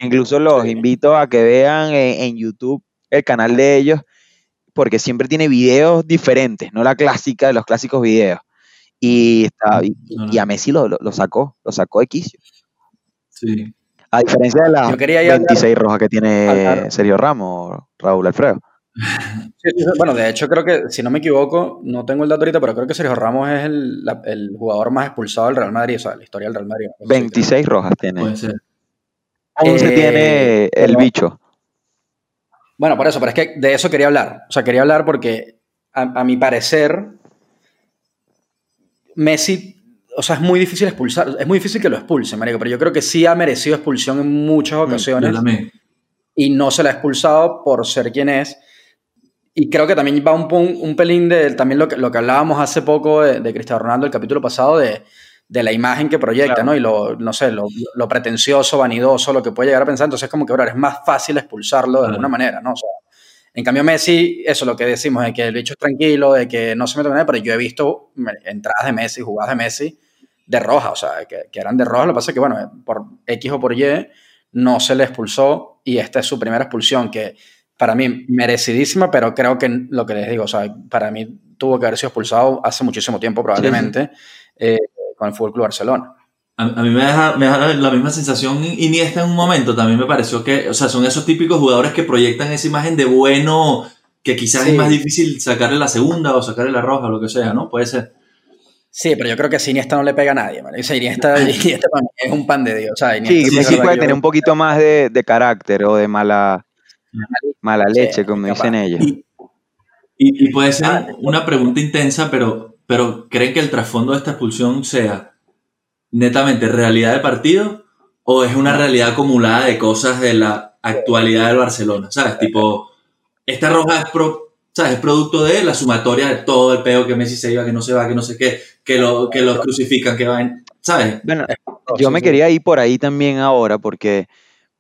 Incluso 0.00 0.38
los 0.38 0.64
Sí. 0.64 0.70
invito 0.70 1.16
a 1.16 1.28
que 1.30 1.42
vean 1.42 1.94
en, 1.94 2.20
en 2.22 2.36
YouTube 2.36 2.82
el 3.10 3.24
canal 3.24 3.56
de 3.56 3.76
ellos, 3.78 4.00
porque 4.74 4.98
siempre 4.98 5.28
tiene 5.28 5.48
videos 5.48 6.06
diferentes, 6.06 6.72
no 6.74 6.84
la 6.84 6.96
clásica 6.96 7.48
de 7.48 7.54
los 7.54 7.64
clásicos 7.64 8.02
videos. 8.02 8.40
Y, 9.00 9.46
está, 9.46 9.82
y, 9.84 9.96
No, 10.16 10.26
no. 10.26 10.32
y 10.34 10.38
a 10.38 10.46
Messi 10.46 10.72
lo, 10.72 10.88
lo- 10.88 10.98
lo 11.00 11.12
sacó, 11.12 11.56
lo 11.64 11.72
sacó 11.72 12.00
de 12.00 12.06
quicio. 12.08 12.38
Sí. 13.42 13.74
A 14.10 14.20
diferencia 14.20 14.60
de 14.62 14.66
hablar- 14.68 14.96
26 14.96 15.76
rojas 15.76 15.98
que 15.98 16.08
tiene 16.08 16.90
Sergio 16.90 17.16
Ramos, 17.16 17.78
Raúl 17.98 18.26
Alfredo. 18.26 18.60
Sí, 19.64 19.70
sí, 19.76 19.84
sí. 19.84 19.90
Bueno, 19.96 20.12
de 20.12 20.28
hecho 20.28 20.48
creo 20.48 20.64
que, 20.64 20.90
si 20.90 21.02
no 21.04 21.10
me 21.10 21.18
equivoco, 21.20 21.80
no 21.84 22.04
tengo 22.04 22.24
el 22.24 22.28
dato 22.28 22.40
ahorita, 22.42 22.60
pero 22.60 22.74
creo 22.74 22.86
que 22.86 22.94
Sergio 22.94 23.14
Ramos 23.14 23.48
es 23.48 23.64
el, 23.64 24.04
la- 24.04 24.20
el 24.24 24.50
jugador 24.58 24.90
más 24.90 25.06
expulsado 25.06 25.46
del 25.46 25.56
Real 25.56 25.70
Madrid, 25.72 25.96
o 25.96 25.98
sea, 26.00 26.16
la 26.16 26.24
historia 26.24 26.48
del 26.48 26.54
Real 26.56 26.66
Madrid. 26.66 26.86
una 26.98 27.06
cosa 27.08 27.14
así, 27.14 27.20
26 27.22 27.66
rojas 27.66 27.92
tiene. 27.98 28.20
Puede 28.20 28.36
ser. 28.36 28.54
11 29.54 29.86
Eh, 29.86 29.94
tiene 29.94 30.64
el 30.64 30.70
pero- 30.72 30.98
bicho. 30.98 31.40
Bueno, 32.76 32.96
por 32.96 33.06
eso, 33.06 33.20
pero 33.20 33.30
es 33.30 33.34
que 33.36 33.54
de 33.58 33.72
eso 33.74 33.88
quería 33.88 34.08
hablar. 34.08 34.42
O 34.48 34.52
sea, 34.52 34.64
quería 34.64 34.80
hablar 34.82 35.04
porque, 35.04 35.60
a, 35.94 36.02
a 36.20 36.24
mi 36.24 36.36
parecer, 36.36 37.06
Messi, 39.14 39.81
o 40.16 40.22
sea, 40.22 40.36
es 40.36 40.42
muy 40.42 40.58
difícil 40.60 40.86
expulsar, 40.88 41.36
es 41.38 41.46
muy 41.46 41.58
difícil 41.58 41.80
que 41.80 41.88
lo 41.88 41.96
expulsen, 41.96 42.38
marico, 42.38 42.58
pero 42.58 42.70
yo 42.70 42.78
creo 42.78 42.92
que 42.92 43.02
sí 43.02 43.24
ha 43.26 43.34
merecido 43.34 43.76
expulsión 43.76 44.20
en 44.20 44.46
muchas 44.46 44.78
ocasiones 44.78 45.32
también. 45.32 45.70
y 46.34 46.50
no 46.50 46.70
se 46.70 46.82
la 46.82 46.90
ha 46.90 46.92
expulsado 46.92 47.62
por 47.64 47.86
ser 47.86 48.10
quien 48.12 48.28
es. 48.28 48.56
Y 49.54 49.68
creo 49.68 49.86
que 49.86 49.94
también 49.94 50.22
va 50.26 50.32
un, 50.32 50.48
pun- 50.48 50.78
un 50.80 50.96
pelín 50.96 51.28
de 51.28 51.50
también 51.54 51.78
lo 51.78 51.86
que, 51.88 51.96
lo 51.96 52.10
que 52.10 52.18
hablábamos 52.18 52.58
hace 52.58 52.80
poco 52.82 53.22
de, 53.22 53.40
de 53.40 53.52
Cristiano 53.52 53.80
Ronaldo, 53.82 54.06
el 54.06 54.12
capítulo 54.12 54.40
pasado, 54.40 54.78
de, 54.78 55.02
de 55.48 55.62
la 55.62 55.72
imagen 55.72 56.08
que 56.08 56.18
proyecta, 56.18 56.54
Claro. 56.54 56.70
¿no? 56.70 56.76
Y 56.76 56.80
lo, 56.80 57.16
no 57.16 57.32
sé, 57.34 57.52
lo, 57.52 57.66
lo 57.94 58.08
pretencioso, 58.08 58.78
vanidoso, 58.78 59.30
lo 59.32 59.42
que 59.42 59.52
puede 59.52 59.68
llegar 59.68 59.82
a 59.82 59.86
pensar. 59.86 60.06
Entonces, 60.06 60.30
como 60.30 60.46
que, 60.46 60.54
bro, 60.54 60.64
es 60.64 60.74
más 60.74 60.98
fácil 61.04 61.36
expulsarlo 61.36 61.92
de 61.92 61.98
Claro. 61.98 62.10
alguna 62.12 62.28
manera, 62.28 62.60
¿no? 62.62 62.72
O 62.72 62.76
sea, 62.76 62.88
en 63.54 63.62
cambio, 63.62 63.84
Messi, 63.84 64.42
eso 64.46 64.64
lo 64.64 64.74
que 64.74 64.86
decimos, 64.86 65.22
de 65.24 65.34
que 65.34 65.42
el 65.48 65.52
bicho 65.52 65.74
es 65.74 65.78
tranquilo, 65.78 66.32
de 66.32 66.48
que 66.48 66.74
no 66.74 66.86
se 66.86 66.96
mete 66.96 67.08
con 67.10 67.16
nadie, 67.18 67.26
pero 67.26 67.44
yo 67.44 67.52
he 67.52 67.58
visto 67.58 68.12
entradas 68.46 68.86
de 68.86 68.92
Messi, 68.92 69.20
jugadas 69.20 69.50
de 69.50 69.56
Messi 69.62 69.98
de 70.46 70.60
roja, 70.60 70.90
o 70.90 70.96
sea, 70.96 71.24
que, 71.28 71.44
que 71.50 71.60
eran 71.60 71.76
de 71.76 71.84
roja. 71.84 72.06
Lo 72.06 72.12
que 72.12 72.16
pasa 72.16 72.30
es 72.30 72.34
que, 72.34 72.40
bueno, 72.40 72.72
por 72.84 73.04
X 73.26 73.52
o 73.52 73.60
por 73.60 73.72
Y 73.72 74.08
no 74.52 74.80
se 74.80 74.94
le 74.94 75.04
expulsó 75.04 75.80
y 75.84 75.98
esta 75.98 76.20
es 76.20 76.26
su 76.26 76.38
primera 76.38 76.64
expulsión, 76.64 77.10
que 77.10 77.36
para 77.78 77.94
mí 77.94 78.26
merecidísima, 78.28 79.10
pero 79.10 79.34
creo 79.34 79.58
que 79.58 79.68
lo 79.90 80.06
que 80.06 80.14
les 80.14 80.30
digo, 80.30 80.44
o 80.44 80.48
sea, 80.48 80.72
para 80.88 81.10
mí 81.10 81.40
tuvo 81.58 81.78
que 81.80 81.86
haber 81.86 81.98
sido 81.98 82.08
expulsado 82.08 82.60
hace 82.64 82.84
muchísimo 82.84 83.18
tiempo 83.18 83.42
probablemente 83.42 84.10
eh, 84.56 84.78
con 85.16 85.28
el 85.28 85.34
Fútbol 85.34 85.52
Club 85.52 85.62
Barcelona. 85.64 86.14
A, 86.56 86.64
a 86.64 86.82
mí 86.82 86.90
me 86.90 87.04
deja, 87.04 87.36
me 87.36 87.46
deja 87.46 87.68
la 87.74 87.90
misma 87.90 88.10
sensación 88.10 88.62
Iniesta 88.62 89.22
en 89.22 89.30
un 89.30 89.36
momento. 89.36 89.74
También 89.74 89.98
me 89.98 90.06
pareció 90.06 90.44
que, 90.44 90.68
o 90.68 90.74
sea, 90.74 90.88
son 90.88 91.04
esos 91.06 91.24
típicos 91.24 91.58
jugadores 91.58 91.92
que 91.92 92.02
proyectan 92.02 92.52
esa 92.52 92.68
imagen 92.68 92.94
de 92.94 93.06
bueno, 93.06 93.88
que 94.22 94.36
quizás 94.36 94.64
Sí. 94.64 94.70
es 94.70 94.76
más 94.76 94.90
difícil 94.90 95.40
sacarle 95.40 95.78
la 95.78 95.88
segunda 95.88 96.36
o 96.36 96.42
sacarle 96.42 96.70
la 96.70 96.82
roja 96.82 97.08
lo 97.08 97.20
que 97.20 97.28
sea, 97.28 97.52
¿no? 97.54 97.68
Puede 97.68 97.86
ser. 97.86 98.12
Sí, 98.94 99.16
pero 99.16 99.30
yo 99.30 99.36
creo 99.38 99.48
que 99.48 99.58
si 99.58 99.70
Iniesta 99.70 99.96
no 99.96 100.02
le 100.02 100.12
pega 100.12 100.32
a 100.32 100.34
nadie, 100.34 100.60
¿vale? 100.60 100.80
O 100.80 100.82
sea, 100.82 100.94
Iniesta, 100.94 101.40
Iniesta 101.40 101.88
para 101.88 102.02
mí 102.02 102.08
es 102.18 102.30
un 102.30 102.46
pan 102.46 102.62
de 102.62 102.76
Dios. 102.78 102.90
O 102.92 102.96
sea, 102.96 103.14
Sí, 103.24 103.48
verdad 103.56 103.82
puede 103.82 103.96
tener 103.96 104.12
un 104.14 104.20
poquito 104.20 104.54
más 104.54 104.76
de, 104.76 105.08
de 105.10 105.24
carácter 105.24 105.82
o 105.86 105.96
de 105.96 106.06
mala, 106.08 106.66
mala 107.62 107.84
Sí, 107.88 108.00
leche, 108.00 108.26
como 108.26 108.46
capaz. 108.46 108.54
dicen 108.64 108.74
ellos. 108.74 109.00
Y, 109.00 109.24
y- 110.18 110.48
y 110.48 110.52
puede 110.52 110.72
ser 110.74 110.86
Ah, 110.86 111.06
una 111.20 111.46
pregunta 111.46 111.80
intensa, 111.80 112.30
pero, 112.30 112.76
pero 112.86 113.28
¿creen 113.30 113.54
que 113.54 113.60
el 113.60 113.70
trasfondo 113.70 114.12
de 114.12 114.18
esta 114.18 114.32
expulsión 114.32 114.84
sea 114.84 115.32
netamente 116.10 116.68
realidad 116.68 117.12
del 117.12 117.22
partido 117.22 117.86
o 118.24 118.44
es 118.44 118.54
una 118.54 118.76
realidad 118.76 119.12
acumulada 119.12 119.64
de 119.66 119.78
cosas 119.78 120.20
de 120.20 120.34
la 120.34 120.76
actualidad 120.82 121.48
del 121.48 121.56
Barcelona? 121.56 122.10
¿Sabes? 122.10 122.38
Tipo, 122.38 122.90
esta 123.46 123.70
roja 123.70 124.00
es, 124.02 124.10
pro- 124.10 124.41
¿sabes? 124.74 124.94
es 124.94 125.00
producto 125.00 125.44
de 125.44 125.64
la 125.64 125.74
sumatoria 125.74 126.28
de 126.28 126.36
todo 126.36 126.72
el 126.74 126.82
peo 126.82 127.06
que 127.06 127.14
Messi 127.16 127.36
se 127.36 127.52
iba, 127.52 127.64
que 127.64 127.72
no 127.72 127.82
se 127.82 127.92
va, 127.92 128.08
que 128.08 128.14
no 128.14 128.22
sé 128.22 128.36
qué, 128.36 128.60
que 128.84 128.98
lo, 128.98 129.28
que 129.30 129.40
lo 129.40 129.60
crucifican, 129.60 130.16
que 130.16 130.26
van, 130.26 130.64
¿sabes? 130.80 131.20
Bueno, 131.24 131.44
No, 131.66 131.80
yo 131.98 132.08
sí, 132.08 132.12
me 132.12 132.18
sí. 132.20 132.24
quería 132.24 132.50
ir 132.50 132.62
por 132.62 132.78
ahí 132.78 132.98
también 132.98 133.38
ahora, 133.38 133.78
porque 133.78 134.26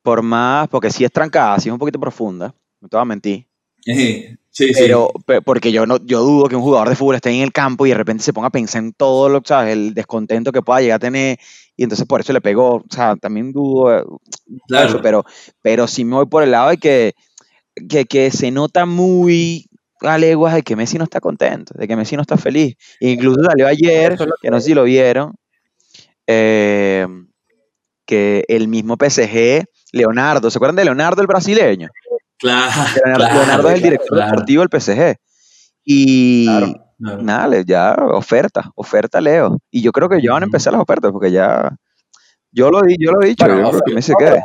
por 0.02 0.22
más, 0.22 0.68
porque 0.68 0.90
sí 0.90 1.04
es 1.04 1.12
trancada, 1.12 1.58
sí 1.60 1.68
es 1.68 1.72
un 1.72 1.78
poquito 1.78 2.00
profunda, 2.00 2.54
no 2.80 2.88
te 2.88 2.96
voy 2.96 3.02
a 3.02 3.04
mentir. 3.06 3.46
Eh, 3.86 4.36
Sí, 4.54 4.70
pero 4.74 5.08
pe- 5.24 5.40
porque 5.40 5.72
yo 5.72 5.86
no 5.86 5.96
yo 6.04 6.20
dudo 6.20 6.46
que 6.46 6.56
un 6.56 6.62
jugador 6.62 6.90
de 6.90 6.94
fútbol 6.94 7.14
esté 7.14 7.30
en 7.30 7.40
el 7.40 7.52
campo 7.52 7.86
y 7.86 7.88
de 7.88 7.94
repente 7.94 8.22
se 8.22 8.34
ponga 8.34 8.48
a 8.48 8.50
pensar 8.50 8.82
en 8.84 8.92
todo 8.92 9.30
lo 9.30 9.40
sabes 9.42 9.72
el 9.72 9.94
descontento 9.94 10.52
que 10.52 10.60
pueda 10.60 10.82
llegar 10.82 10.96
a 10.96 10.98
tener 10.98 11.38
y 11.74 11.84
entonces 11.84 12.06
por 12.06 12.20
eso 12.20 12.34
le 12.34 12.42
pegó 12.42 12.74
o 12.76 12.84
sea 12.90 13.16
también 13.16 13.50
dudo 13.50 13.96
eh, 13.98 14.04
sí, 14.36 14.58
claro. 14.68 14.88
eso, 14.90 15.00
pero 15.02 15.24
pero 15.62 15.86
sí 15.86 16.04
me 16.04 16.16
voy 16.16 16.26
por 16.26 16.42
el 16.42 16.50
lado 16.50 16.68
de 16.68 16.76
que 16.76 17.14
que, 17.88 18.04
que 18.04 18.30
se 18.30 18.50
nota 18.50 18.84
muy 18.84 19.66
a 20.08 20.18
leguas 20.18 20.54
de 20.54 20.62
que 20.62 20.76
Messi 20.76 20.98
no 20.98 21.04
está 21.04 21.20
contento 21.20 21.74
de 21.76 21.86
que 21.88 21.96
Messi 21.96 22.16
no 22.16 22.22
está 22.22 22.36
feliz 22.36 22.74
incluso 23.00 23.42
salió 23.44 23.66
ayer 23.66 24.16
que 24.40 24.50
no 24.50 24.60
sé 24.60 24.66
si 24.66 24.74
lo 24.74 24.84
vieron 24.84 25.34
eh, 26.26 27.06
que 28.06 28.44
el 28.48 28.68
mismo 28.68 28.96
PSG 28.96 29.64
Leonardo 29.92 30.50
¿se 30.50 30.58
acuerdan 30.58 30.76
de 30.76 30.84
Leonardo 30.84 31.20
el 31.20 31.26
brasileño? 31.26 31.88
Claro, 32.42 32.72
Leonardo, 32.96 33.24
claro, 33.24 33.34
Leonardo 33.34 33.68
es 33.68 33.74
el 33.76 33.82
director 33.82 34.08
claro, 34.08 34.30
deportivo 34.32 34.64
del 34.66 34.80
PSG. 34.80 35.16
Y 35.84 36.46
Claro. 36.46 37.22
nada, 37.22 37.62
ya 37.66 37.94
oferta, 37.94 38.70
oferta 38.76 39.20
Leo. 39.20 39.58
Y 39.70 39.82
yo 39.82 39.92
creo 39.92 40.08
que 40.08 40.20
ya 40.22 40.32
van 40.32 40.42
a 40.42 40.46
empezar 40.46 40.72
las 40.72 40.82
ofertas, 40.82 41.10
porque 41.10 41.30
ya. 41.30 41.70
Yo 42.52 42.70
lo, 42.70 42.80
yo 42.98 43.12
lo 43.12 43.22
he 43.22 43.28
dicho, 43.28 43.46
Bueno, 43.46 43.60
yo 43.62 43.70
creo 43.70 43.70
que 43.70 43.76
oferta, 43.76 43.94
Messi 43.94 44.12
no, 44.12 44.18
quede. 44.18 44.42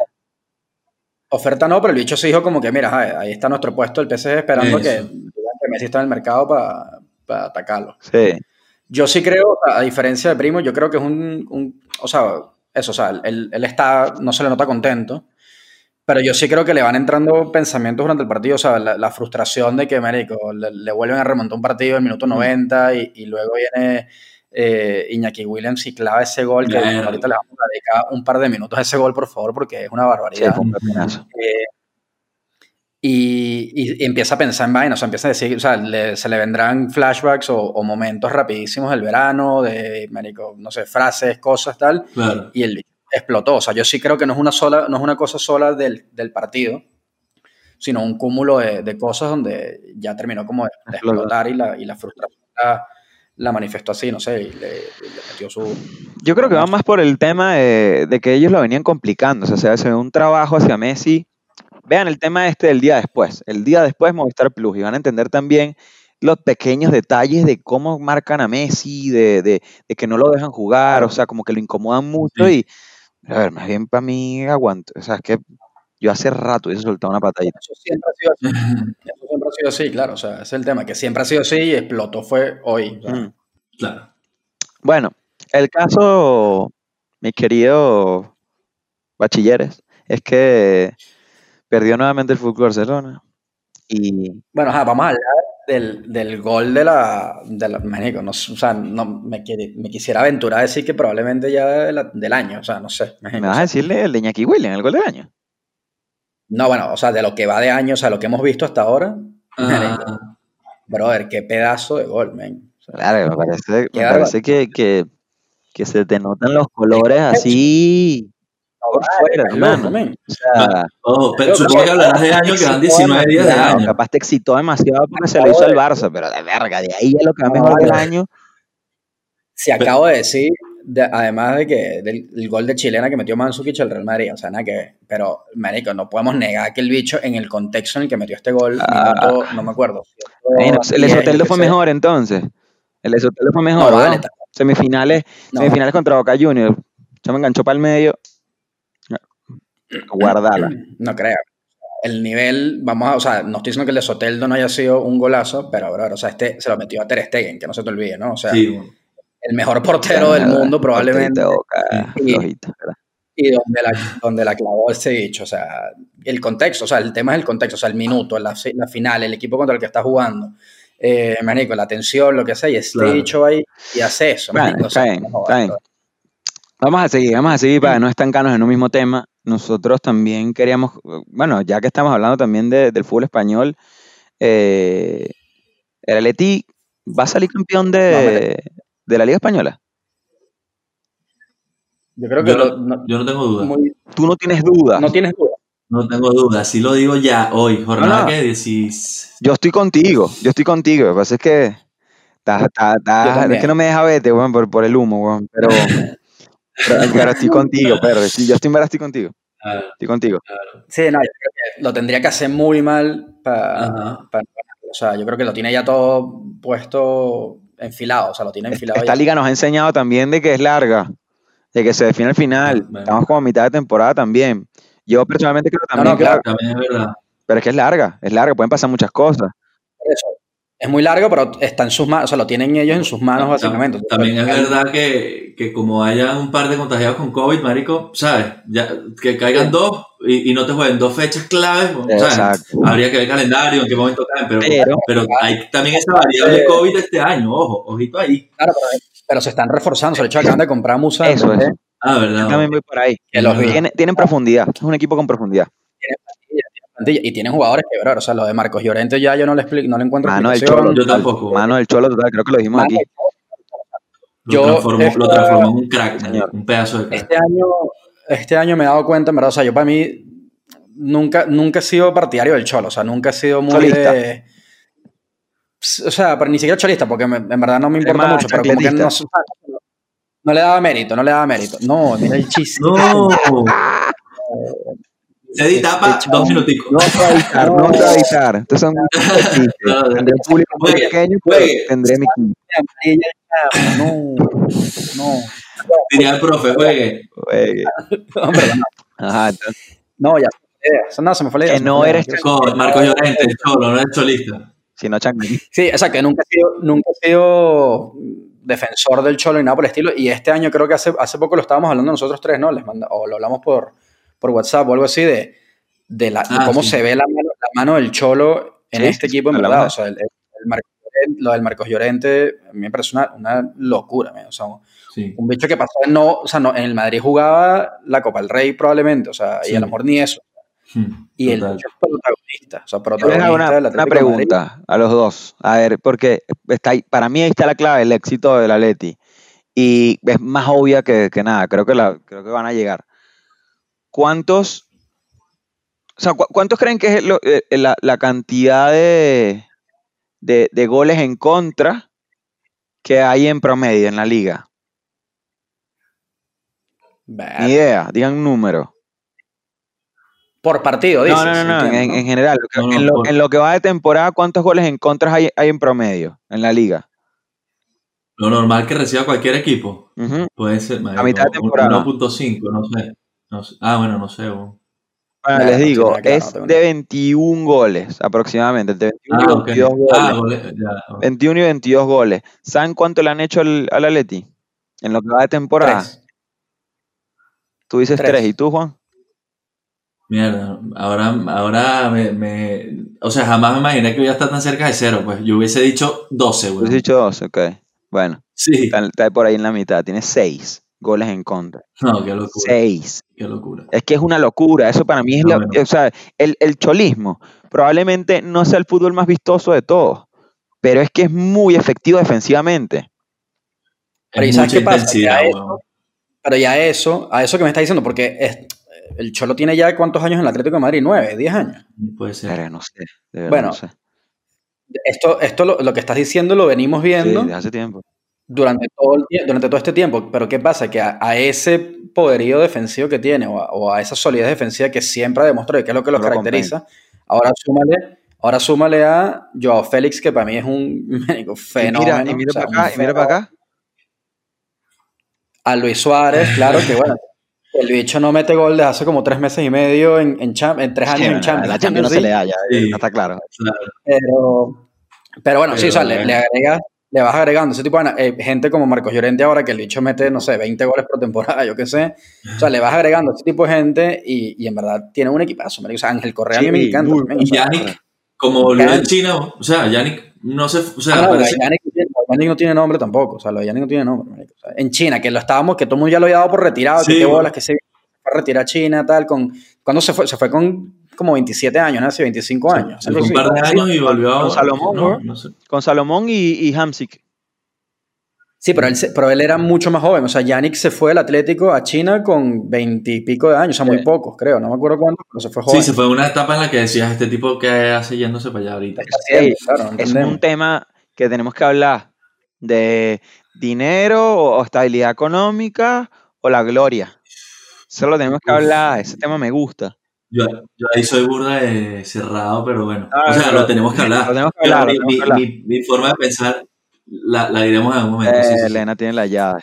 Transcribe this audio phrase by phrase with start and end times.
[1.29, 4.07] Oferta no, pero el bicho se dijo como que, mira, ahí está nuestro puesto, el
[4.07, 4.89] PSG esperando Eso.
[4.89, 5.05] que
[5.77, 7.97] Messi está en el mercado para atacarlo.
[7.99, 8.33] Sí,
[8.89, 12.23] Yo sí creo, a diferencia de Primo, yo creo que es un, un- o sea,
[12.73, 15.25] eso, o sea, él, él está, no se le nota contento,
[16.05, 18.97] pero yo sí creo que le van entrando pensamientos durante el partido, o sea, la,
[18.97, 22.27] la frustración de que, marico, le, le vuelven a remontar un partido en el minuto
[22.27, 24.07] 90 y, y luego viene
[24.51, 28.39] eh, Iñaki Williams y clava ese gol, que ahorita le vamos a dedicar un par
[28.39, 30.55] de minutos a ese gol, por favor, porque es una sí, barbaridad.
[30.55, 31.27] fue un pepinazo.
[31.41, 31.65] Eh,
[33.09, 33.71] y,
[34.01, 36.27] y empieza a pensar en vainas, o sea, empieza a decir, o sea, le- se
[36.29, 41.77] le vendrán flashbacks o, o momentos rapidísimos del verano, de, marico, no sé, frases, cosas,
[41.77, 42.49] tal, Claro.
[42.53, 43.55] y el explotó.
[43.55, 45.73] O sea, yo sí creo que no es una, sola, no es una cosa sola
[45.73, 46.81] del, del partido,
[47.77, 51.77] sino un cúmulo de, de cosas donde ya terminó como de, de explotar y la,
[51.77, 52.87] y la frustración la,
[53.35, 55.61] la manifestó así, no sé, y le, y le metió su...
[56.23, 59.45] Yo creo que va más por el tema de, de que ellos lo venían complicando.
[59.45, 61.26] O sea, se ve un trabajo hacia Messi.
[61.87, 63.43] Vean el tema este del día después.
[63.47, 64.77] El día después Movistar Plus.
[64.77, 65.75] Y van a entender también
[66.19, 70.49] los pequeños detalles de cómo marcan a Messi, de, de- de que no lo dejan
[70.51, 72.45] jugar, o sea, como que lo incomodan mucho.
[72.45, 72.65] Sí.
[73.23, 74.93] Y, a ver, más bien para mí aguanto.
[74.97, 75.37] O sea, es que
[75.99, 77.59] yo hace rato hubiese soltado una patadita.
[77.59, 78.43] Eso siempre ha sido así.
[79.05, 80.13] Eso siempre ha sido así, claro.
[80.13, 82.99] O sea, ese es el tema, que siempre ha sido así y explotó fue hoy.
[83.03, 83.33] Mm.
[83.79, 84.09] Claro.
[84.81, 85.11] Bueno,
[85.53, 86.71] el caso,
[87.21, 88.27] mis queridos
[89.19, 90.93] bachilleres, es que
[91.67, 93.21] perdió nuevamente el Fútbol Barcelona.
[93.87, 95.21] Y Bueno, ajá, vamos a hablar
[95.67, 99.43] del, del gol de la, de la no o sea, no, me,
[99.77, 102.89] me quisiera aventurar a decir que probablemente ya de la- del año, o sea, no
[102.89, 103.15] sé.
[103.21, 105.31] me vas a decirle el de Iñaki Williams, el gol del año.
[106.49, 108.41] no, bueno, o sea, de lo que va de año, o sea, lo que hemos
[108.41, 109.17] visto hasta ahora,
[109.57, 110.37] Ah,
[110.87, 112.71] brother, qué pedazo de gol, man.
[112.79, 115.05] O sea, Claro, me parece, me parece que, que,
[115.73, 118.29] que se te notan los colores así
[119.19, 119.91] fuera, es loco, hermano.
[119.91, 120.15] man.
[120.27, 123.51] O sea, ojo, pero Loco, supongo que hablarás de años que van 19 días de
[123.53, 123.85] año.
[123.85, 127.13] capaz te excitó demasiado porque se lo hizo al Barça, pero de verga, de ahí
[127.19, 128.25] a lo que va mejor del año.
[129.53, 130.51] Si acabo de decir,
[130.83, 134.31] de- además de que del, el gol de chilena que metió Mansukic al Real Madrid,
[134.33, 134.95] o sea, nada que ver.
[135.07, 138.35] Pero, marico, no podemos negar que el bicho, en el contexto en el que metió
[138.35, 139.13] este gol, Ah.
[139.19, 140.03] minuto, no me acuerdo.
[140.43, 142.43] Bueno, el de 10, Soteldo yo qué fue mejor entonces.
[143.01, 143.97] El de Soteldo fue mejor, No, ¿no?
[143.97, 145.61] vale, ta- Semifinales, no.
[145.61, 146.75] semifinales contra Boca Juniors.
[147.23, 148.17] Yo me enganchó para el medio.
[150.11, 150.69] Guardala.
[150.99, 151.37] No creo.
[152.03, 154.69] El nivel, vamos a, o sea, no estoy diciendo que el de Soteldo no haya
[154.69, 157.65] sido un golazo, pero, bro, o sea, este se lo metió a Ter Stegen, que
[157.67, 158.33] no se te olvide, ¿no?
[158.33, 158.91] O sea, Sí, bueno.
[159.41, 162.13] el mejor portero del mundo probablemente, Boca,
[163.39, 163.91] Y- donde la,
[164.21, 165.65] donde la clavó este bicho, o sea,
[166.23, 168.73] el contexto, o sea, el tema es el contexto, o sea, el minuto, la, fi-
[168.73, 170.53] la final, el equipo contra el que está jugando,
[170.99, 173.13] eh, marico, la tensión, lo que sea, y este Claro.
[173.13, 173.63] bicho ahí
[173.95, 175.71] y hace eso, Bueno, marico, o está sea, bien, no, está bien.
[176.79, 179.25] Vamos a seguir, vamos a seguir para no estancarnos en un mismo tema.
[179.47, 180.91] Nosotros también queríamos,
[181.27, 183.77] bueno, ya que estamos hablando también de- del fútbol español,
[184.41, 185.29] eh,
[186.01, 186.65] el Atleti
[187.07, 188.61] va a salir campeón No, de,
[189.05, 189.79] de la Liga Española.
[192.17, 193.63] Yo creo que Yo lo- no, no, yo no tengo duda.
[193.65, 194.99] muy- Tú no tienes dudas.
[194.99, 195.51] no tienes duda.
[195.89, 196.65] No tengo duda.
[196.65, 197.85] Si lo digo ya hoy.
[197.85, 198.27] Jornada No, no.
[198.27, 199.35] que 16.
[199.39, 201.05] Yo estoy contigo, yo estoy contigo.
[201.05, 201.65] Lo que pasa es que,
[202.45, 205.69] es que no me deja vete, weón, por, por el humo, weón, pero,
[206.87, 210.39] pero, pero estoy contigo, pero sí, yo estoy, en verdad estoy contigo, Claro, estoy contigo.
[210.45, 210.85] claro.
[210.87, 214.19] Sí, no, yo creo que lo tendría que hacer muy mal para...
[214.89, 218.69] O sea, yo creo que lo tiene ya todo puesto enfilado, o sea, lo tiene
[218.69, 219.17] enfilado Esta ya.
[219.17, 221.11] liga nos ha enseñado también de que es larga,
[221.73, 222.81] de que se define al final.
[222.83, 222.99] Bueno.
[222.99, 224.67] Estamos como a mitad de temporada también.
[225.05, 226.41] Yo personalmente creo No, también, no, claro.
[226.43, 227.13] También es verdad.
[227.45, 229.49] pero es que es larga, es larga, pueden pasar muchas cosas.
[230.79, 233.19] Es muy largo, pero está en sus manos, o sea, lo tienen ellos en sus
[233.19, 233.99] manos, básicamente.
[234.07, 238.45] También es verdad que, que como haya un par de contagiados con COVID, marico, ¿sabes?
[238.67, 238.87] Ya,
[239.19, 242.21] que caigan dos y, y no te jueguen dos fechas claves, ¿sabes?
[242.23, 242.79] Exacto.
[242.85, 246.13] Habría que ver el calendario, en qué momento caen, pero, Pero- pero, hay también esa
[246.13, 248.47] variable COVID este año, ojo, ojito ahí.
[248.55, 250.15] Claro, pero, pero se están reforzando.
[250.15, 251.27] Se de hecho acaban de comprar a Musa.
[251.27, 251.71] Eso es.
[252.01, 252.47] Ah, Yo ¿verdad?
[252.49, 253.17] también voy por ahí.
[253.31, 253.57] Que los.
[253.57, 255.67] Tienen, tienen profundidad, es un equipo con profundidad.
[256.97, 257.19] Plantilla.
[257.23, 259.61] Y tienen jugadores que, bro, o sea, lo de Marcos Llorente ya yo no le,
[259.61, 260.61] explico, no le encuentro Mano del.
[260.61, 261.51] Cholo, Yo tampoco.
[261.53, 263.05] Mano del Cholo, total, creo que lo dijimos Mano aquí.
[264.45, 266.49] Lo, Yo transformó, lo transformó en un crack, Señor.
[266.53, 267.21] un pedazo de crack.
[267.21, 267.65] Este año,
[268.29, 270.23] este año me he dado cuenta, en verdad, o sea, yo para mí
[270.95, 274.43] nunca, nunca he sido partidario del Cholo, o sea, nunca he sido muy de...
[276.05, 278.63] O sea, pero ni siquiera cholista, porque me- en verdad no me importa mucho, pero
[278.63, 279.07] como que no,
[280.43, 281.77] no le daba mérito, no le daba mérito.
[281.81, 282.79] No, mira el chiste.
[282.81, 283.27] No.
[285.53, 286.91] Se edita para Este dos minuticos.
[286.91, 288.55] No se va a editar, no se va a editar.
[288.57, 288.93] Estos son.
[289.85, 291.85] No, Tendré un público muy Juegue, pequeño, pero juegue.
[291.87, 292.53] tendré mi equipo.
[293.97, 294.35] No,
[295.15, 295.39] no.
[296.11, 297.21] Diría el profe, juegue.
[298.35, 299.27] No.
[299.27, 300.47] Ajá, entonces, No, ya.
[301.09, 301.77] Eso no, se me fue la idea.
[301.77, 304.73] Que no eres Con Marcos Llorente, el cholo, no es cholista.
[304.95, 305.59] si no, Chanqui.
[305.71, 308.13] Sí, o sea, que nunca he sido, nunca he sido
[308.61, 310.11] defensor del Cholo ni nada por el estilo.
[310.15, 312.71] Y este año creo que hace, hace poco lo estábamos hablando nosotros tres, ¿no?
[312.71, 313.93] Les manda, o lo hablamos por,
[314.39, 315.55] por WhatsApp o algo así de,
[316.07, 316.89] de, la, de Ah, cómo sí.
[316.89, 319.81] se ve la mano, la mano del Cholo en Sí, este sí, equipo, en verdad.
[319.81, 322.91] de O sea, el, el- el Marcos Llorente- lo del Marcos Llorente a mí me
[322.91, 324.31] parece una, una locura.
[324.33, 324.45] man.
[324.47, 324.65] O sea,
[325.13, 325.33] Sí.
[325.37, 328.49] un bicho que pasó, no, o sea, no, en el Madrid jugaba la Copa del
[328.49, 330.41] Rey probablemente, o sea, y a lo mejor ni eso.
[330.93, 331.75] Hmm, Y el total.
[331.75, 334.09] bicho es protagonista, o sea, protagonista una, del una de Madrid.
[334.11, 335.55] pregunta a los dos.
[335.59, 339.17] A ver, porque está ahí- para mí ahí está la clave del éxito del Atleti.
[339.75, 341.67] Y es más obvia que, que nada.
[341.67, 343.03] Creo que, la, creo que van a llegar.
[344.17, 344.89] ¿Cuántos,
[346.17, 349.63] o sea, cu- ¿cuántos creen que es lo- eh, la, la cantidad de,
[350.39, 352.09] de, de goles en contra
[353.03, 354.71] que hay en promedio en la liga?
[357.27, 358.95] Ver- Ni idea, digan un número.
[360.61, 361.45] Por partido, No, dices.
[361.45, 362.57] no, no, no, en, entiendo, en general.
[362.75, 365.31] No, no, en, lo, por- en lo que va de temporada, ¿cuántos goles en contra
[365.31, 367.07] hay, hay en promedio en la liga?
[368.37, 370.11] Lo normal que reciba cualquier equipo.
[370.15, 370.47] Ujú.
[370.55, 372.03] Puede ser, A mitad de temporada.
[372.03, 373.13] 1.5, no sé.
[373.49, 373.75] No sé.
[373.81, 374.49] Ah, bueno, no sé.
[374.49, 374.79] bo.
[375.43, 379.65] Bueno, Nah, les digo, ver, es de 21 goles aproximadamente, de 21 Ah, y ok.
[379.67, 380.09] 22 goles.
[380.21, 381.21] Ah, goles, ya, ok.
[381.21, 382.41] 21 y 22 goles.
[382.61, 384.45] ¿Saben cuánto le han hecho al, al Atleti?
[385.01, 386.01] En lo que va de temporada.
[386.01, 386.23] Tres.
[387.87, 388.29] Tú dices Tres.
[388.31, 388.45] 3.
[388.47, 388.97] ¿Y tú, Juan?
[390.29, 394.61] Mierda, ahora, ahora me, me- O sea, jamás me imaginé que voy a estar tan
[394.61, 395.21] cerca de cero.
[395.23, 396.85] Pues yo hubiese dicho 12, Tú güey.
[396.87, 397.57] has dicho 2, ok.
[398.11, 398.85] Bueno, Sí.
[398.85, 400.03] está, está por ahí en la mitad.
[400.03, 401.81] Tiene 6 goles en contra.
[402.01, 402.65] No, qué locura.
[402.65, 403.21] 6.
[403.35, 403.85] Qué locura.
[403.91, 404.89] Es que es una locura.
[404.89, 408.85] Eso para mí es No, la- o sea, el, el cholismo probablemente no sea el
[408.85, 410.23] fútbol más vistoso de todos,
[410.81, 413.09] pero es que es muy efectivo defensivamente.
[414.31, 414.97] Pero ¿y Es sabes mucha qué pasa?
[414.97, 415.77] intensidad, Que a weón.
[416.43, 418.57] Pero ya eso, a eso que me está diciendo, porque es-
[419.17, 421.85] el Cholo tiene ya cuántos años en el Atlético de Madrid, nueve, diez años.
[422.17, 422.51] Puede ser.
[422.55, 422.93] Pero no sé,
[423.31, 423.89] de verdad Bueno, no sé.
[425.03, 428.01] Esto, esto lo, lo que estás diciendo lo venimos Sí, viendo de hace tiempo.
[428.47, 430.29] Durante, todo el durante todo este tiempo.
[430.31, 430.89] Pero ¿qué pasa?
[430.89, 431.79] Que a, a ese
[432.13, 435.79] poderío defensivo que tiene o a, o a esa solidez defensiva que siempre ha demostrado
[435.81, 436.85] y que es lo que los lo caracteriza,
[437.27, 442.17] ahora súmale, ahora súmale a Joao Félix, que para mí es un médico Y fenómeno.
[442.19, 443.51] mira, y mira o sea, para acá, y mira para acá.
[445.65, 447.15] a Luis Suárez, claro que bueno,
[447.73, 450.81] el bicho no mete gol desde hace como tres meses y medio en, en, Cham-
[450.81, 451.67] en tres Sí, años en Champions.
[451.67, 452.89] la Champions no se le da ya, Sí.
[452.89, 453.39] ya está claro.
[453.57, 453.79] Claro.
[454.03, 454.89] Pero,
[455.43, 456.79] pero bueno, sí, o sea, le, agregas,
[457.11, 460.01] le vas agregando ese tipo de eh, gente como Marcos Llorente ahora que el bicho
[460.01, 462.15] mete, no sé, 20 goles por temporada, yo qué sé.
[462.55, 465.41] O sea, le vas agregando ese tipo de gente y, y en verdad tiene un
[465.41, 465.81] equipazo.
[465.85, 467.15] O sea, Ángel Correa a mí me Sí, encanta.
[467.15, 467.97] también, o Y sea, Yannick,
[468.35, 469.05] como volvió Yannick.
[469.07, 470.79] China, o sea, Yannick no se.
[470.79, 471.81] O sea, Ah, no, parece- Yannick,
[472.29, 473.37] Yannick no tiene nombre tampoco.
[473.37, 474.43] O sea, lo de Yannick no tiene nombre.
[474.43, 476.49] O sea, en China, que lo estábamos, que todo el mundo ya lo había dado
[476.51, 477.73] por retirado, Sí, que qué bolas, que se
[478.21, 479.25] fue a retirar a China, tal.
[479.25, 480.27] Con, ¿Cuándo se fue?
[480.27, 482.07] Se fue con como 27 años, ¿no?
[482.07, 483.05] Hace 25 años.
[483.05, 484.41] fue un par de años y volvió a.
[484.43, 485.19] con Salomón, no, ¿no?
[485.19, 485.49] no sé.
[485.67, 487.21] Con Salomón y, y Hamsik.
[488.59, 490.23] Sí, pero él, pero él era mucho más joven.
[490.23, 493.75] O sea, Yannick se fue del Atlético a China con 20 y pico de años.
[493.75, 494.03] O sea, muy Sí.
[494.03, 494.59] pocos, creo.
[494.59, 495.81] No me acuerdo cuánto, pero se fue joven.
[495.81, 498.49] Sí, se fue en una etapa en la que decías, este tipo que hace yéndose
[498.49, 499.03] para allá ahorita.
[499.65, 502.11] Claro, Es un tema que tenemos que hablar
[502.59, 503.21] de
[503.59, 506.09] dinero o estabilidad económica
[506.41, 507.21] o la gloria.
[507.89, 509.96] Eso lo tenemos que hablar, ese tema me gusta.
[510.29, 513.09] Yo, yo ahí soy burda de cerrado, pero bueno.
[513.13, 514.27] Ah, o sea, lo- lo tenemos que hablar.
[514.27, 515.39] lo tenemos que hablar, mi, tenemos que mi- hablar.
[515.39, 516.65] mi- mi forma de pensar
[517.05, 518.37] la, la diremos en algún momento.
[518.37, 518.65] Eh, sí, sí.
[518.65, 519.61] Elena tiene la llave.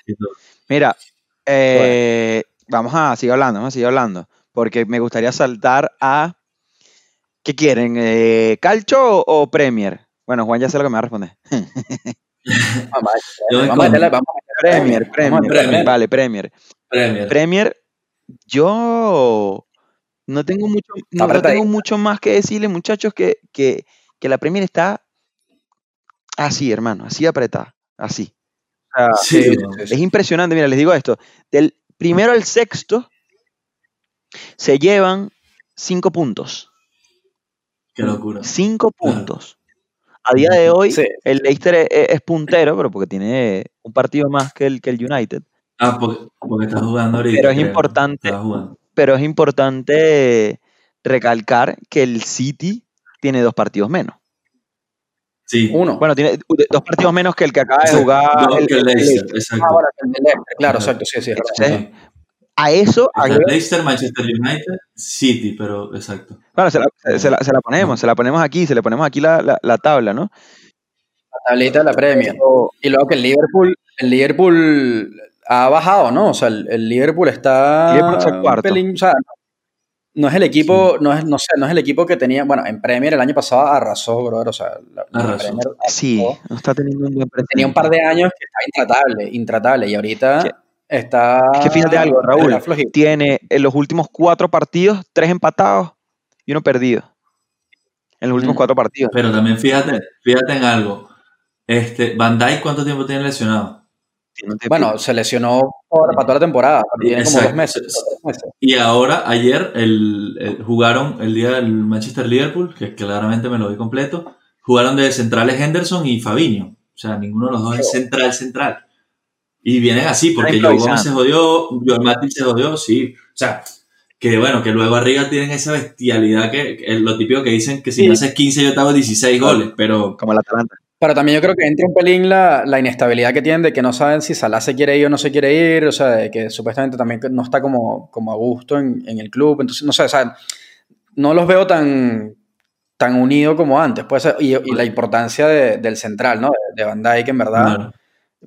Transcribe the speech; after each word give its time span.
Mira, 0.68 0.96
eh, 1.44 2.42
vamos 2.68 2.92
a 2.94 3.14
seguir 3.16 3.32
hablando, 3.32 3.60
vamos 3.60 3.72
a 3.72 3.74
seguir 3.74 3.86
hablando, 3.86 4.26
porque 4.52 4.86
me 4.86 5.00
gustaría 5.00 5.32
saltar 5.32 5.92
a... 6.00 6.34
¿Qué 7.42 7.54
quieren? 7.54 7.96
Eh, 7.98 8.56
¿Calcho 8.62 9.22
o, 9.26 9.50
Premier? 9.50 10.00
Bueno, 10.26 10.46
Juan 10.46 10.60
ya 10.62 10.70
sé 10.70 10.78
lo 10.78 10.84
que 10.84 10.88
me 10.88 10.94
va 10.94 10.98
a 11.00 11.02
responder. 11.02 11.36
Vamos 12.90 13.10
a- 13.14 13.56
vamos 13.68 13.70
a 13.86 13.88
meterle- 13.88 14.10
vamos 14.10 14.26
a 14.28 14.34
meterle 14.36 14.60
Premier, 14.60 15.10
Premier, 15.10 15.50
Premier. 15.52 15.84
Vale, 15.84 16.08
Premier. 16.08 16.52
Premier. 16.88 17.28
Premier, 17.28 17.76
yo 18.46 19.66
no 20.26 20.44
tengo 20.44 20.68
mucho, 20.68 20.92
no, 21.10 21.42
tengo 21.42 21.64
mucho 21.64 21.98
más 21.98 22.20
que 22.20 22.32
decirle, 22.32 22.68
muchachos, 22.68 23.12
que, 23.14 23.38
que, 23.52 23.84
que 24.18 24.28
la 24.28 24.38
Premier 24.38 24.64
está 24.64 25.04
así, 26.36 26.72
hermano, 26.72 27.04
así 27.06 27.26
apretada, 27.26 27.74
así. 27.96 28.32
Sí, 29.22 29.38
eh, 29.38 29.56
es 29.78 29.98
impresionante, 29.98 30.54
mira, 30.54 30.68
les 30.68 30.78
digo 30.78 30.92
esto, 30.94 31.18
del 31.50 31.76
primero 31.96 32.30
al 32.30 32.44
sexto 32.44 33.08
se 34.56 34.78
llevan 34.78 35.30
cinco 35.74 36.12
puntos. 36.12 36.70
Qué 37.92 38.04
locura. 38.04 38.42
Cinco 38.44 38.92
puntos. 38.92 39.58
A 40.22 40.32
día 40.34 40.48
de 40.50 40.70
hoy, 40.70 40.90
Sí. 40.92 41.04
el 41.24 41.38
Leicester 41.38 41.74
es, 41.74 41.88
es 41.90 42.20
puntero, 42.22 42.76
pero 42.76 42.90
porque 42.90 43.06
tiene 43.08 43.66
un 43.82 43.92
partido 43.92 44.30
más 44.30 44.52
que 44.54 44.66
el, 44.66 44.80
que 44.80 44.90
el 44.90 45.04
United. 45.12 45.42
Ah, 45.78 45.98
porque, 45.98 46.26
porque 46.38 46.66
estás 46.66 46.82
jugando 46.82 47.18
ahorita. 47.18 47.36
Pero 47.36 47.50
es 47.50 47.56
creo. 47.56 47.66
importante. 47.66 48.28
Estabas 48.28 48.46
jugando. 48.46 48.78
Pero 48.94 49.14
es 49.16 49.22
importante 49.22 50.60
recalcar 51.02 51.76
que 51.90 52.02
el 52.02 52.22
City 52.22 52.84
tiene 53.20 53.42
dos 53.42 53.54
partidos 53.54 53.90
menos. 53.90 54.16
Sí. 55.46 55.70
Uno. 55.74 55.98
Bueno, 55.98 56.14
tiene 56.14 56.38
dos 56.70 56.82
partidos 56.82 57.12
menos 57.12 57.34
que 57.34 57.44
el 57.44 57.52
que 57.52 57.60
acaba 57.60 57.82
de 57.84 57.96
jugar. 57.98 58.24
el- 58.58 58.66
que 58.66 58.74
el 58.74 58.80
el 58.80 58.86
Leicester, 58.86 59.14
Leicester. 59.30 59.36
exacto. 59.36 59.64
Ah, 59.68 59.72
bueno, 59.72 59.88
el 60.02 60.12
de 60.12 60.18
Leicester, 60.20 60.56
claro, 60.58 60.78
exacto, 60.78 61.04
sí, 61.04 61.20
sí. 61.22 61.30
Entonces. 61.32 61.88
A 62.56 62.70
eso, 62.70 63.10
agrega- 63.14 63.42
Leicester, 63.48 63.82
Manchester 63.82 64.24
United, 64.26 64.76
City, 64.94 65.56
pero 65.58 65.94
exacto. 65.94 66.38
bueno, 66.54 66.70
se 66.70 66.78
la, 66.78 66.86
se- 67.18 67.28
la- 67.30 67.38
se 67.38 67.52
la 67.52 67.60
ponemos, 67.60 67.98
se 68.00 68.06
la 68.06 68.14
ponemos 68.14 68.40
aquí, 68.40 68.64
se 68.66 68.74
le 68.76 68.82
ponemos 68.82 69.04
aquí 69.04 69.20
la, 69.20 69.42
la- 69.42 69.58
la 69.60 69.76
tabla, 69.76 70.14
¿no? 70.14 70.30
La 71.32 71.38
tablita 71.48 71.80
de 71.80 71.84
la 71.84 71.92
Premier. 71.92 72.32
Pero- 72.32 72.70
Y 72.80 72.88
luego 72.90 73.08
que 73.08 73.16
el 73.16 73.22
Liverpool, 73.22 73.74
el 73.98 74.08
Liverpool 74.10 75.20
ha 75.46 75.68
bajado, 75.68 76.10
¿no? 76.10 76.30
O 76.30 76.34
sea, 76.34 76.48
el, 76.48 76.66
el 76.70 76.88
Liverpool 76.88 77.28
está 77.28 77.92
Liverpool 77.94 78.18
está 78.18 78.40
cuarto. 78.40 78.68
pelín- 78.68 78.94
o 78.94 78.96
sea, 78.96 79.12
no 80.16 80.28
es 80.28 80.34
el 80.34 80.44
equipo, 80.44 80.96
no 81.00 81.12
es, 81.12 81.24
no 81.24 81.38
sé, 81.38 81.48
no 81.58 81.66
es 81.66 81.72
el 81.72 81.78
equipo 81.78 82.06
que 82.06 82.16
tenía, 82.16 82.44
bueno, 82.44 82.64
en 82.66 82.80
Premier 82.80 83.14
el 83.14 83.20
año 83.20 83.34
pasado 83.34 83.66
arrasó, 83.66 84.22
brother, 84.24 84.48
o 84.48 84.52
sea, 84.52 84.78
la, 84.94 85.04
la 85.10 85.20
Arrasó. 85.20 85.38
Premier 85.38 85.66
Sí, 85.88 86.24
no 86.48 86.56
está 86.56 86.72
teniendo 86.74 87.08
un 87.08 87.14
buen 87.14 87.28
tenía 87.50 87.66
un 87.66 87.74
par 87.74 87.90
de 87.90 88.00
años 88.00 88.30
que 88.38 88.44
estaba 88.44 88.64
intratable, 88.94 89.28
intratable, 89.32 89.88
y 89.88 89.94
ahorita 89.96 90.62
está 90.88 91.40
Es 91.54 91.60
que 91.60 91.70
fíjate 91.70 91.98
algo, 91.98 92.22
Raúl, 92.22 92.56
tiene 92.92 93.40
en 93.48 93.62
los 93.62 93.74
últimos 93.74 94.06
cuatro 94.12 94.48
partidos, 94.48 95.02
tres 95.12 95.30
empatados 95.30 95.92
y 96.46 96.52
uno 96.52 96.62
perdido. 96.62 97.02
En 98.20 98.28
los 98.28 98.36
últimos 98.36 98.54
Mm. 98.54 98.56
cuatro 98.56 98.76
partidos. 98.76 99.10
Pero 99.12 99.32
también 99.32 99.58
fíjate, 99.58 100.00
fíjate 100.22 100.52
en 100.56 100.64
algo. 100.64 101.08
Este, 101.66 102.14
Van 102.14 102.38
Dijk, 102.38 102.60
¿cuánto 102.62 102.84
tiempo 102.84 103.04
tiene 103.04 103.24
lesionado? 103.24 103.83
Bueno, 104.68 104.98
se 104.98 105.14
lesionó 105.14 105.60
para, 105.88 106.22
toda 106.26 106.34
la 106.34 106.40
temporada, 106.40 106.82
como 106.90 107.08
dos 107.42 107.54
meses. 107.54 108.04
Y 108.60 108.74
ahora, 108.74 109.22
ayer, 109.26 109.72
el, 109.76 110.36
el- 110.40 110.62
jugaron 110.64 111.18
el 111.20 111.34
día 111.34 111.50
del 111.52 111.70
Manchester-Liverpool, 111.72 112.74
que 112.74 112.94
claramente 112.94 113.48
me 113.48 113.58
lo 113.58 113.68
vi 113.70 113.76
completo. 113.76 114.36
Jugaron 114.62 114.96
de 114.96 115.12
centrales 115.12 115.60
Henderson 115.60 116.06
y 116.06 116.20
Fabinho. 116.20 116.66
O 116.76 116.96
sea, 116.98 117.16
ninguno 117.18 117.46
de 117.46 117.52
los 117.52 117.62
dos 117.62 117.78
es 117.78 117.90
central, 117.90 118.32
central. 118.32 118.78
Y 119.62 119.80
vienen 119.80 120.06
así, 120.06 120.30
porque 120.32 120.60
Joe 120.60 120.76
Gómez 120.78 121.02
se 121.02 121.10
jodió, 121.10 121.68
Joel 121.68 122.00
Matip 122.02 122.30
se 122.30 122.44
jodió, 122.44 122.76
sí. 122.76 123.14
O 123.16 123.36
sea, 123.36 123.62
que 124.18 124.38
bueno, 124.38 124.62
que 124.62 124.72
luego 124.72 124.94
arriba 124.94 125.28
tienen 125.30 125.50
esa 125.50 125.72
bestialidad 125.72 126.50
que, 126.50 126.76
que 126.76 126.94
es 126.94 127.00
lo 127.00 127.16
típico 127.16 127.42
que 127.42 127.50
dicen 127.50 127.82
que 127.82 127.92
si 127.92 128.02
Sí. 128.02 128.06
me 128.08 128.14
haces 128.14 128.34
15 128.34 128.62
yo 128.62 128.74
te 128.74 128.80
hago 128.80 128.92
16 128.92 129.40
goles, 129.40 129.70
pero 129.76 130.16
como 130.16 130.32
el 130.32 130.38
Atalanta. 130.38 130.76
Pero 131.04 131.14
también 131.14 131.36
yo 131.36 131.42
creo 131.42 131.54
que 131.54 131.66
entra 131.66 131.86
un 131.86 131.92
pelín 131.92 132.30
la, 132.30 132.62
la 132.64 132.80
inestabilidad 132.80 133.34
que 133.34 133.42
tienen 133.42 133.60
de 133.60 133.74
que 133.74 133.82
no 133.82 133.92
saben 133.92 134.22
si 134.22 134.34
Salah 134.34 134.62
se 134.62 134.74
quiere 134.74 134.96
ir 134.96 135.04
o 135.04 135.10
no 135.10 135.18
se 135.18 135.30
quiere 135.30 135.52
ir, 135.76 135.84
o 135.84 135.92
sea, 135.92 136.12
de 136.12 136.30
que 136.30 136.48
supuestamente 136.48 136.96
también 136.96 137.20
no 137.30 137.42
está 137.42 137.60
como, 137.60 138.10
como 138.10 138.32
a 138.32 138.36
gusto 138.36 138.78
en, 138.78 139.02
en 139.06 139.18
el 139.18 139.28
club, 139.28 139.60
entonces 139.60 139.82
no 139.82 139.92
sé, 139.92 140.04
o 140.04 140.08
sea, 140.08 140.34
no 141.16 141.34
los 141.34 141.46
veo 141.46 141.66
tan, 141.66 142.34
tan 142.96 143.16
unidos 143.20 143.54
como 143.54 143.78
antes, 143.78 144.06
puede 144.06 144.20
ser, 144.20 144.36
y, 144.40 144.54
y 144.54 144.74
la 144.74 144.82
importancia 144.82 145.46
de- 145.46 145.76
del 145.76 145.98
central, 145.98 146.40
¿no? 146.40 146.48
De, 146.74 146.82
de 146.82 146.88
Van 146.88 147.02
Dijk, 147.02 147.28
en 147.28 147.36
verdad, 147.38 147.64
claro. 147.76 147.92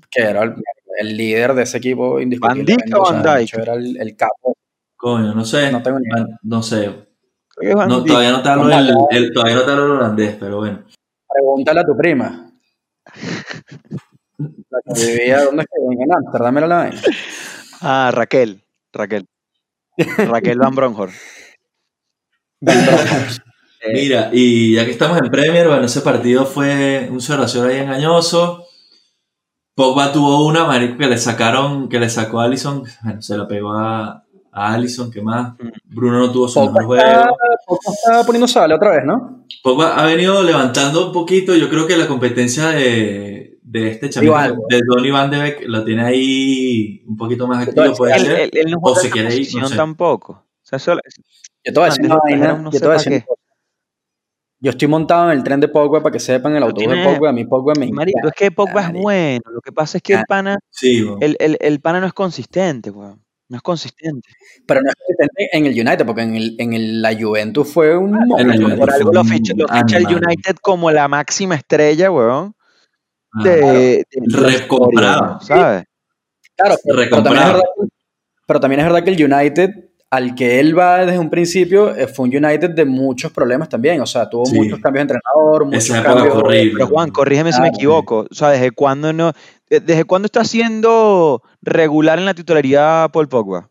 que 0.09 0.21
era 0.23 0.41
el, 0.41 0.55
el 0.99 1.15
líder 1.15 1.53
de 1.53 1.61
ese 1.61 1.77
equipo 1.77 2.19
indiscutiblemente, 2.19 2.85
Dijk 2.87 2.97
o 2.97 3.01
o 3.03 3.05
sea, 3.05 3.21
Van 3.21 3.37
Dijk? 3.37 3.53
era 3.59 3.73
el, 3.75 4.01
el 4.01 4.15
capo, 4.15 4.57
coño, 4.95 5.35
no 5.35 5.45
sé, 5.45 5.71
no 5.71 5.83
tengo 5.83 5.99
ni 5.99 6.07
idea. 6.07 6.25
No 6.41 6.63
sé, 6.63 6.87
no, 7.87 8.03
todavía 8.03 8.31
no 8.31 8.41
te 8.41 8.49
hablo 8.49 9.07
el, 9.11 9.31
todavía 9.31 9.55
no 9.57 9.61
te 9.63 9.71
hablo 9.71 9.85
el 9.85 9.91
holandés, 9.91 10.37
pero 10.39 10.57
bueno. 10.57 10.83
Pregúntale 11.29 11.81
a 11.81 11.83
tu 11.83 11.95
prima. 11.95 12.46
La 14.37 14.79
que 14.85 15.05
vivía, 15.05 15.43
¿dónde 15.43 15.63
es 15.63 15.67
que? 15.67 16.03
En 16.03 16.13
Amsterdam 16.13 16.57
era 16.57 16.67
la 16.67 16.75
vaina. 16.77 17.01
Ah, 17.81 18.11
Raquel. 18.13 18.63
Raquel. 18.93 19.27
Raquel 20.17 20.57
Van 20.57 20.75
Bronhor. 20.75 21.09
Eh, 23.79 23.93
Mira, 23.93 24.31
y 24.33 24.73
ya 24.73 24.85
que 24.85 24.91
estamos 24.91 25.19
en 25.19 25.29
Premier, 25.29 25.67
bueno, 25.67 25.85
ese 25.85 26.01
partido 26.01 26.47
fue 26.47 27.07
un 27.11 27.21
0 27.21 27.43
a 27.43 27.47
0 27.47 27.67
ahí 27.67 27.77
engañoso. 27.77 28.65
Pogba 29.75 30.11
tuvo 30.11 30.47
una, 30.47 30.65
marico, 30.65 30.97
que 30.97 31.05
le 31.05 31.17
sacaron, 31.19 31.87
que 31.87 31.99
le 31.99 32.09
sacó 32.09 32.41
a 32.41 32.45
Allison, 32.45 32.83
bueno, 33.03 33.21
se 33.21 33.37
la 33.37 33.47
pegó 33.47 33.73
a, 33.73 34.25
a 34.51 34.73
Allison, 34.73 35.11
¿qué 35.11 35.21
más? 35.21 35.53
Mm. 35.53 35.69
Bruno 35.85 36.17
no 36.17 36.31
tuvo 36.31 36.47
su 36.47 36.55
Pogba 36.55 36.81
mejor 36.81 36.97
está, 36.97 37.13
juego. 37.13 37.37
Pogba 37.67 37.93
está 37.93 38.25
poniendo 38.25 38.47
sale 38.47 38.73
otra 38.73 38.89
vez, 38.89 39.05
¿no? 39.05 39.45
Pogba 39.61 39.95
ha 39.95 40.05
venido 40.07 40.41
levantando 40.41 41.05
un 41.05 41.13
poquito, 41.13 41.55
yo 41.55 41.69
creo 41.69 41.85
que 41.85 41.95
la 41.95 42.07
competencia 42.07 42.69
de, 42.69 43.36
de 43.69 43.89
este 43.91 44.09
chamito, 44.09 44.33
de 44.69 44.81
Donny 44.87 45.11
Van 45.11 45.29
de 45.29 45.41
Beek, 45.41 45.63
lo 45.67 45.83
tiene 45.83 46.03
ahí 46.03 47.03
un 47.05 47.17
poquito 47.17 47.47
más 47.47 47.67
activo, 47.67 47.93
puede 47.97 48.15
él, 48.15 48.21
ser. 48.25 48.39
él- 48.39 48.49
él 48.53 48.71
no 48.71 48.77
O 48.81 48.95
se 48.95 49.09
quiere 49.09 49.35
ir, 49.35 49.47
no 49.59 49.67
sé. 49.67 49.75
tampoco. 49.75 50.31
O 50.33 50.45
sea, 50.63 50.77
eso- 50.77 50.93
Yo 50.95 50.99
te 51.63 51.71
voy 51.73 51.83
a 51.83 51.85
decir 51.87 52.05
una 52.05 52.17
vaina, 52.23 52.53
no 52.53 52.71
yo 52.71 52.79
te 52.79 52.85
voy 52.85 52.95
a 52.95 52.97
decir. 52.97 53.25
Yo 54.59 54.71
estoy 54.71 54.87
montado 54.87 55.31
en 55.31 55.37
el 55.37 55.43
tren 55.43 55.59
de 55.59 55.67
Pogba 55.67 56.01
para 56.01 56.11
que 56.13 56.19
sepan 56.19 56.55
el 56.55 56.63
autobús 56.63 56.89
de 56.91 57.03
Pogba. 57.03 57.29
A 57.29 57.33
mí 57.33 57.45
Pogba 57.45 57.73
me 57.77 57.91
Marico, 57.91 58.19
encanta. 58.19 58.29
es 58.29 58.33
que 58.35 58.51
Pogba 58.51 58.81
es 58.87 58.93
bueno. 58.93 59.41
Lo 59.51 59.61
que 59.61 59.71
pasa 59.71 59.97
es 59.97 60.01
que 60.01 60.13
el 60.13 60.23
pana, 60.27 60.57
Sí, 60.71 61.03
bueno. 61.03 61.17
el, 61.21 61.35
el, 61.39 61.57
el 61.59 61.79
pana 61.81 61.99
no 61.99 62.07
es 62.07 62.13
consistente, 62.13 62.89
weón. 62.89 63.21
No 63.49 63.57
es 63.57 63.61
consistente. 63.63 64.27
Pero 64.65 64.81
no 64.81 64.89
es 64.89 64.95
consistente 64.95 65.49
en 65.51 65.65
el 65.67 65.73
United, 65.73 66.05
porque 66.05 66.21
en, 66.23 66.35
el, 66.35 66.55
en 66.59 66.73
el- 66.73 67.01
la 67.01 67.13
Juventus 67.19 67.67
fue 67.71 67.95
un 67.97 68.11
monstruo. 68.11 68.37
Juventus 68.53 68.79
Por 68.79 68.91
algo 68.91 69.11
lo 69.13 69.23
ficha, 69.25 69.53
lo 69.55 69.67
ficha 69.67 69.97
el. 69.97 70.07
United 70.07 70.55
como 70.61 70.89
la 70.91 71.07
máxima 71.07 71.55
estrella, 71.55 72.09
weón. 72.11 72.55
Ah, 73.33 73.43
De, 73.43 74.05
Recomprado. 74.31 75.39
¿sabes? 75.41 75.83
Claro, 76.55 76.75
pero, 76.83 76.97
pero 77.09 77.23
también 77.23 77.43
es 77.43 77.47
verdad, 77.53 77.61
que- 77.79 77.87
pero 78.47 78.59
también 78.59 78.79
es 78.79 78.85
verdad 78.87 79.03
que 79.03 79.09
el 79.11 79.33
United, 79.33 79.69
al 80.09 80.35
que 80.35 80.59
él 80.59 80.77
va 80.77 81.05
desde 81.05 81.19
un 81.19 81.29
principio, 81.29 81.93
eh, 81.95 82.07
fue 82.07 82.27
un 82.29 82.35
United 82.45 82.69
de 82.71 82.85
muchos 82.85 83.31
problemas 83.31 83.67
también. 83.69 83.99
O 84.01 84.05
sea, 84.05 84.29
tuvo 84.29 84.45
Sí. 84.45 84.55
muchos 84.55 84.79
cambios 84.79 85.05
de 85.07 85.13
entrenador, 85.15 85.65
muchos 85.65 85.83
Esa 85.89 86.01
cambios. 86.01 86.33
horrible. 86.35 86.73
Pero 86.75 86.87
Juan, 86.87 87.11
corrígeme 87.11 87.51
si 87.53 87.61
me 87.61 87.67
equivoco. 87.67 88.25
O 88.31 88.33
sea, 88.33 88.49
¿desde 88.49 88.71
cuándo 88.71 89.11
no? 89.13 89.33
de- 89.69 89.81
¿Desde 89.81 90.05
cuándo 90.05 90.27
está 90.27 90.45
siendo 90.45 91.43
regular 91.61 92.17
en 92.19 92.25
la 92.25 92.33
titularidad 92.33 93.11
Paul 93.11 93.27
Pogba? 93.27 93.69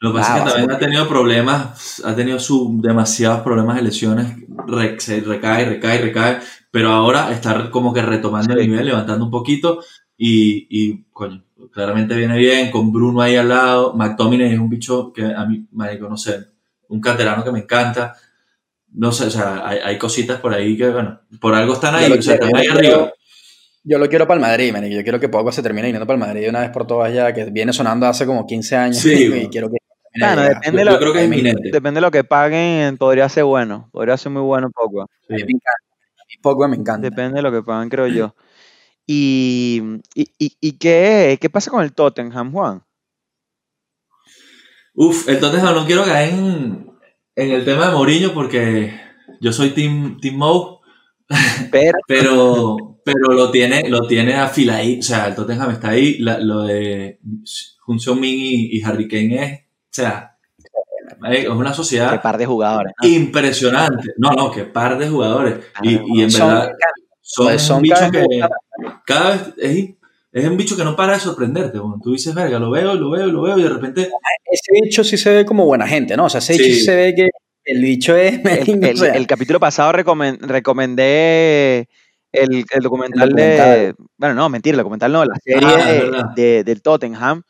Lo 0.00 0.12
que 0.12 0.18
pasa 0.18 0.34
Ah, 0.34 0.38
es 0.38 0.44
que 0.44 0.50
también 0.50 0.70
ha 0.70 0.78
tenido 0.78 1.08
problemas, 1.08 2.02
ha 2.04 2.14
tenido 2.14 2.38
su, 2.38 2.78
demasiados 2.80 3.40
problemas 3.40 3.76
de 3.76 3.82
lesiones, 3.82 4.36
re- 4.66 4.98
se 5.00 5.20
recae, 5.20 5.64
recae, 5.64 5.98
recae, 6.00 6.38
pero 6.70 6.90
ahora 6.92 7.32
está 7.32 7.70
como 7.70 7.92
que 7.92 8.02
retomando 8.02 8.54
Sí. 8.54 8.60
el 8.60 8.68
nivel, 8.70 8.86
levantando 8.86 9.24
un 9.24 9.30
poquito 9.30 9.82
y, 10.16 10.66
y, 10.70 11.04
coño, 11.12 11.42
claramente 11.72 12.14
viene 12.14 12.36
bien, 12.38 12.70
con 12.70 12.92
Bruno 12.92 13.20
ahí 13.22 13.34
al 13.36 13.48
lado, 13.48 13.94
McTominay 13.94 14.52
es 14.52 14.58
un 14.60 14.68
bicho 14.70 15.12
que 15.12 15.24
a 15.24 15.44
mí, 15.46 15.66
marico, 15.72 16.08
no 16.08 16.16
sé, 16.16 16.46
un 16.88 17.00
canterano 17.00 17.42
que 17.42 17.50
me 17.52 17.60
encanta, 17.60 18.14
no 18.92 19.10
sé, 19.10 19.24
o 19.26 19.30
sea, 19.30 19.66
hay, 19.68 19.78
hay 19.84 19.98
cositas 19.98 20.40
por 20.40 20.54
ahí 20.54 20.76
que, 20.76 20.88
bueno, 20.90 21.20
por 21.40 21.54
algo 21.54 21.74
están 21.74 21.96
ahí, 21.96 22.10
o 22.12 22.22
sea, 22.22 22.34
están 22.34 22.54
ahí 22.54 22.66
arriba. 22.68 23.10
Yo 23.84 23.98
lo 23.98 24.08
quiero 24.08 24.26
para 24.28 24.36
el 24.36 24.42
Madrid, 24.42 24.72
man, 24.72 24.84
y 24.86 24.94
Yo 24.94 25.02
quiero 25.02 25.18
que 25.18 25.28
Pogba 25.28 25.50
se 25.50 25.62
termine 25.62 25.86
viniendo 25.88 26.06
para 26.06 26.14
el 26.16 26.20
Madrid 26.20 26.42
de 26.42 26.50
una 26.50 26.60
vez 26.60 26.70
por 26.70 26.86
todas 26.86 27.12
ya, 27.12 27.32
que 27.32 27.46
viene 27.46 27.72
sonando 27.72 28.06
hace 28.06 28.26
como 28.26 28.46
15 28.46 28.76
años. 28.76 28.98
Sí, 28.98 29.12
y 29.24 29.28
bueno. 29.28 29.48
quiero 29.50 29.68
que 29.70 29.76
Bueno, 30.20 30.42
depende, 30.42 30.84
Yo 30.84 30.90
lo, 30.92 30.98
creo 30.98 31.12
que 31.12 31.18
es 31.20 31.24
inminente. 31.26 31.70
depende 31.70 31.98
de 31.98 32.02
lo 32.06 32.10
que 32.10 32.24
paguen, 32.24 32.96
podría 32.96 33.28
ser 33.28 33.44
bueno. 33.44 33.88
Podría 33.92 34.16
ser 34.16 34.32
muy 34.32 34.42
bueno 34.42 34.70
Pogba. 34.70 35.04
A 35.04 35.06
mí 35.34 35.42
me 35.44 35.52
encanta. 35.52 35.86
A 36.20 36.24
mí 36.28 36.34
Pogba 36.42 36.68
me 36.68 36.76
encanta. 36.76 37.08
Depende 37.08 37.36
de 37.36 37.42
lo 37.42 37.52
que 37.52 37.62
pagan, 37.62 37.88
creo 37.88 38.06
yo. 38.08 38.34
¿Y, 39.06 39.82
y, 40.14 40.30
y, 40.38 40.56
y 40.60 40.72
qué, 40.78 41.38
qué 41.40 41.50
pasa 41.50 41.70
con 41.70 41.82
el 41.82 41.92
Tottenham, 41.94 42.52
Juan? 42.52 42.82
Uf, 44.94 45.28
el 45.28 45.38
Tottenham 45.38 45.74
no 45.74 45.86
quiero 45.86 46.04
caer 46.04 46.34
en, 46.34 46.86
en 47.36 47.50
el 47.52 47.64
tema 47.64 47.86
de 47.88 47.92
Mourinho 47.94 48.34
porque 48.34 48.92
yo 49.40 49.52
soy 49.52 49.70
Team, 49.70 50.18
team 50.20 50.36
Mou, 50.36 50.80
Pero, 51.70 51.98
pero, 52.08 52.76
pero 53.04 53.32
lo 53.34 53.50
tiene, 53.50 53.88
lo 53.88 54.06
tiene 54.06 54.34
afiladito, 54.34 55.00
o 55.00 55.02
sea, 55.02 55.28
el 55.28 55.34
Tottenham 55.34 55.70
está 55.70 55.90
ahí, 55.90 56.18
la- 56.18 56.38
lo 56.40 56.62
de 56.62 57.20
Junción 57.80 58.20
Min 58.20 58.38
y, 58.40 58.78
y 58.78 58.82
Harry 58.82 59.08
Kane 59.08 59.44
es, 59.44 59.60
sea, 59.90 60.36
es 61.30 61.48
una 61.48 61.70
qué 61.70 61.76
sociedad 61.76 62.22
par 62.22 62.38
de 62.38 62.46
jugadores. 62.46 62.92
¿no? 63.02 63.08
impresionante. 63.08 64.08
No, 64.18 64.30
no, 64.32 64.50
qué 64.50 64.64
par 64.64 64.98
de 64.98 65.08
jugadores. 65.08 65.58
Y, 65.82 65.98
y 66.18 66.22
en 66.22 66.30
Son- 66.30 66.48
verdad 66.48 66.72
son, 67.20 67.46
Pues 67.46 67.62
son 67.62 67.76
un 67.78 67.82
bicho 67.82 67.94
cada 67.96 68.10
que 68.10 68.26
cada 69.06 69.30
vez 69.30 69.40
es, 69.58 69.88
es 70.32 70.48
un 70.48 70.56
bicho 70.56 70.76
que 70.76 70.84
no 70.84 70.94
para 70.96 71.14
de 71.14 71.20
sorprenderte. 71.20 71.78
bueno, 71.78 71.98
Tú 72.02 72.12
dices, 72.12 72.34
verga, 72.34 72.58
lo 72.58 72.70
veo, 72.70 72.94
lo 72.94 73.10
veo, 73.10 73.26
lo 73.26 73.42
veo 73.42 73.58
y 73.58 73.62
de 73.62 73.68
repente 73.68 74.02
Ese 74.50 74.72
bicho 74.82 75.04
sí 75.04 75.16
se 75.18 75.30
ve 75.34 75.44
como 75.44 75.64
buena 75.66 75.86
gente, 75.86 76.16
¿no? 76.16 76.26
O 76.26 76.30
sea, 76.30 76.38
ese 76.38 76.54
bicho 76.54 76.64
Sí. 76.64 76.80
se 76.80 76.94
ve 76.96 77.14
que 77.14 77.28
el 77.64 77.82
bicho 77.82 78.16
es. 78.16 78.40
El, 78.44 78.84
el- 78.84 78.94
o 78.94 78.96
sea, 78.98 79.12
el 79.14 79.26
capítulo 79.26 79.60
pasado 79.60 79.92
recomen- 79.92 80.38
recomendé 80.40 81.88
el, 82.32 82.64
el 82.70 82.80
documental 82.82 83.30
El 83.30 83.34
de. 83.34 83.56
documental. 83.56 83.94
Bueno, 84.16 84.34
no, 84.34 84.48
mentira, 84.48 84.74
el 84.74 84.78
documental 84.78 85.12
no, 85.12 85.24
la 85.24 85.34
serie 85.42 85.68
Ah, 85.68 85.92
de- 86.36 86.42
de- 86.42 86.64
del 86.64 86.82
Tottenham. 86.82 87.42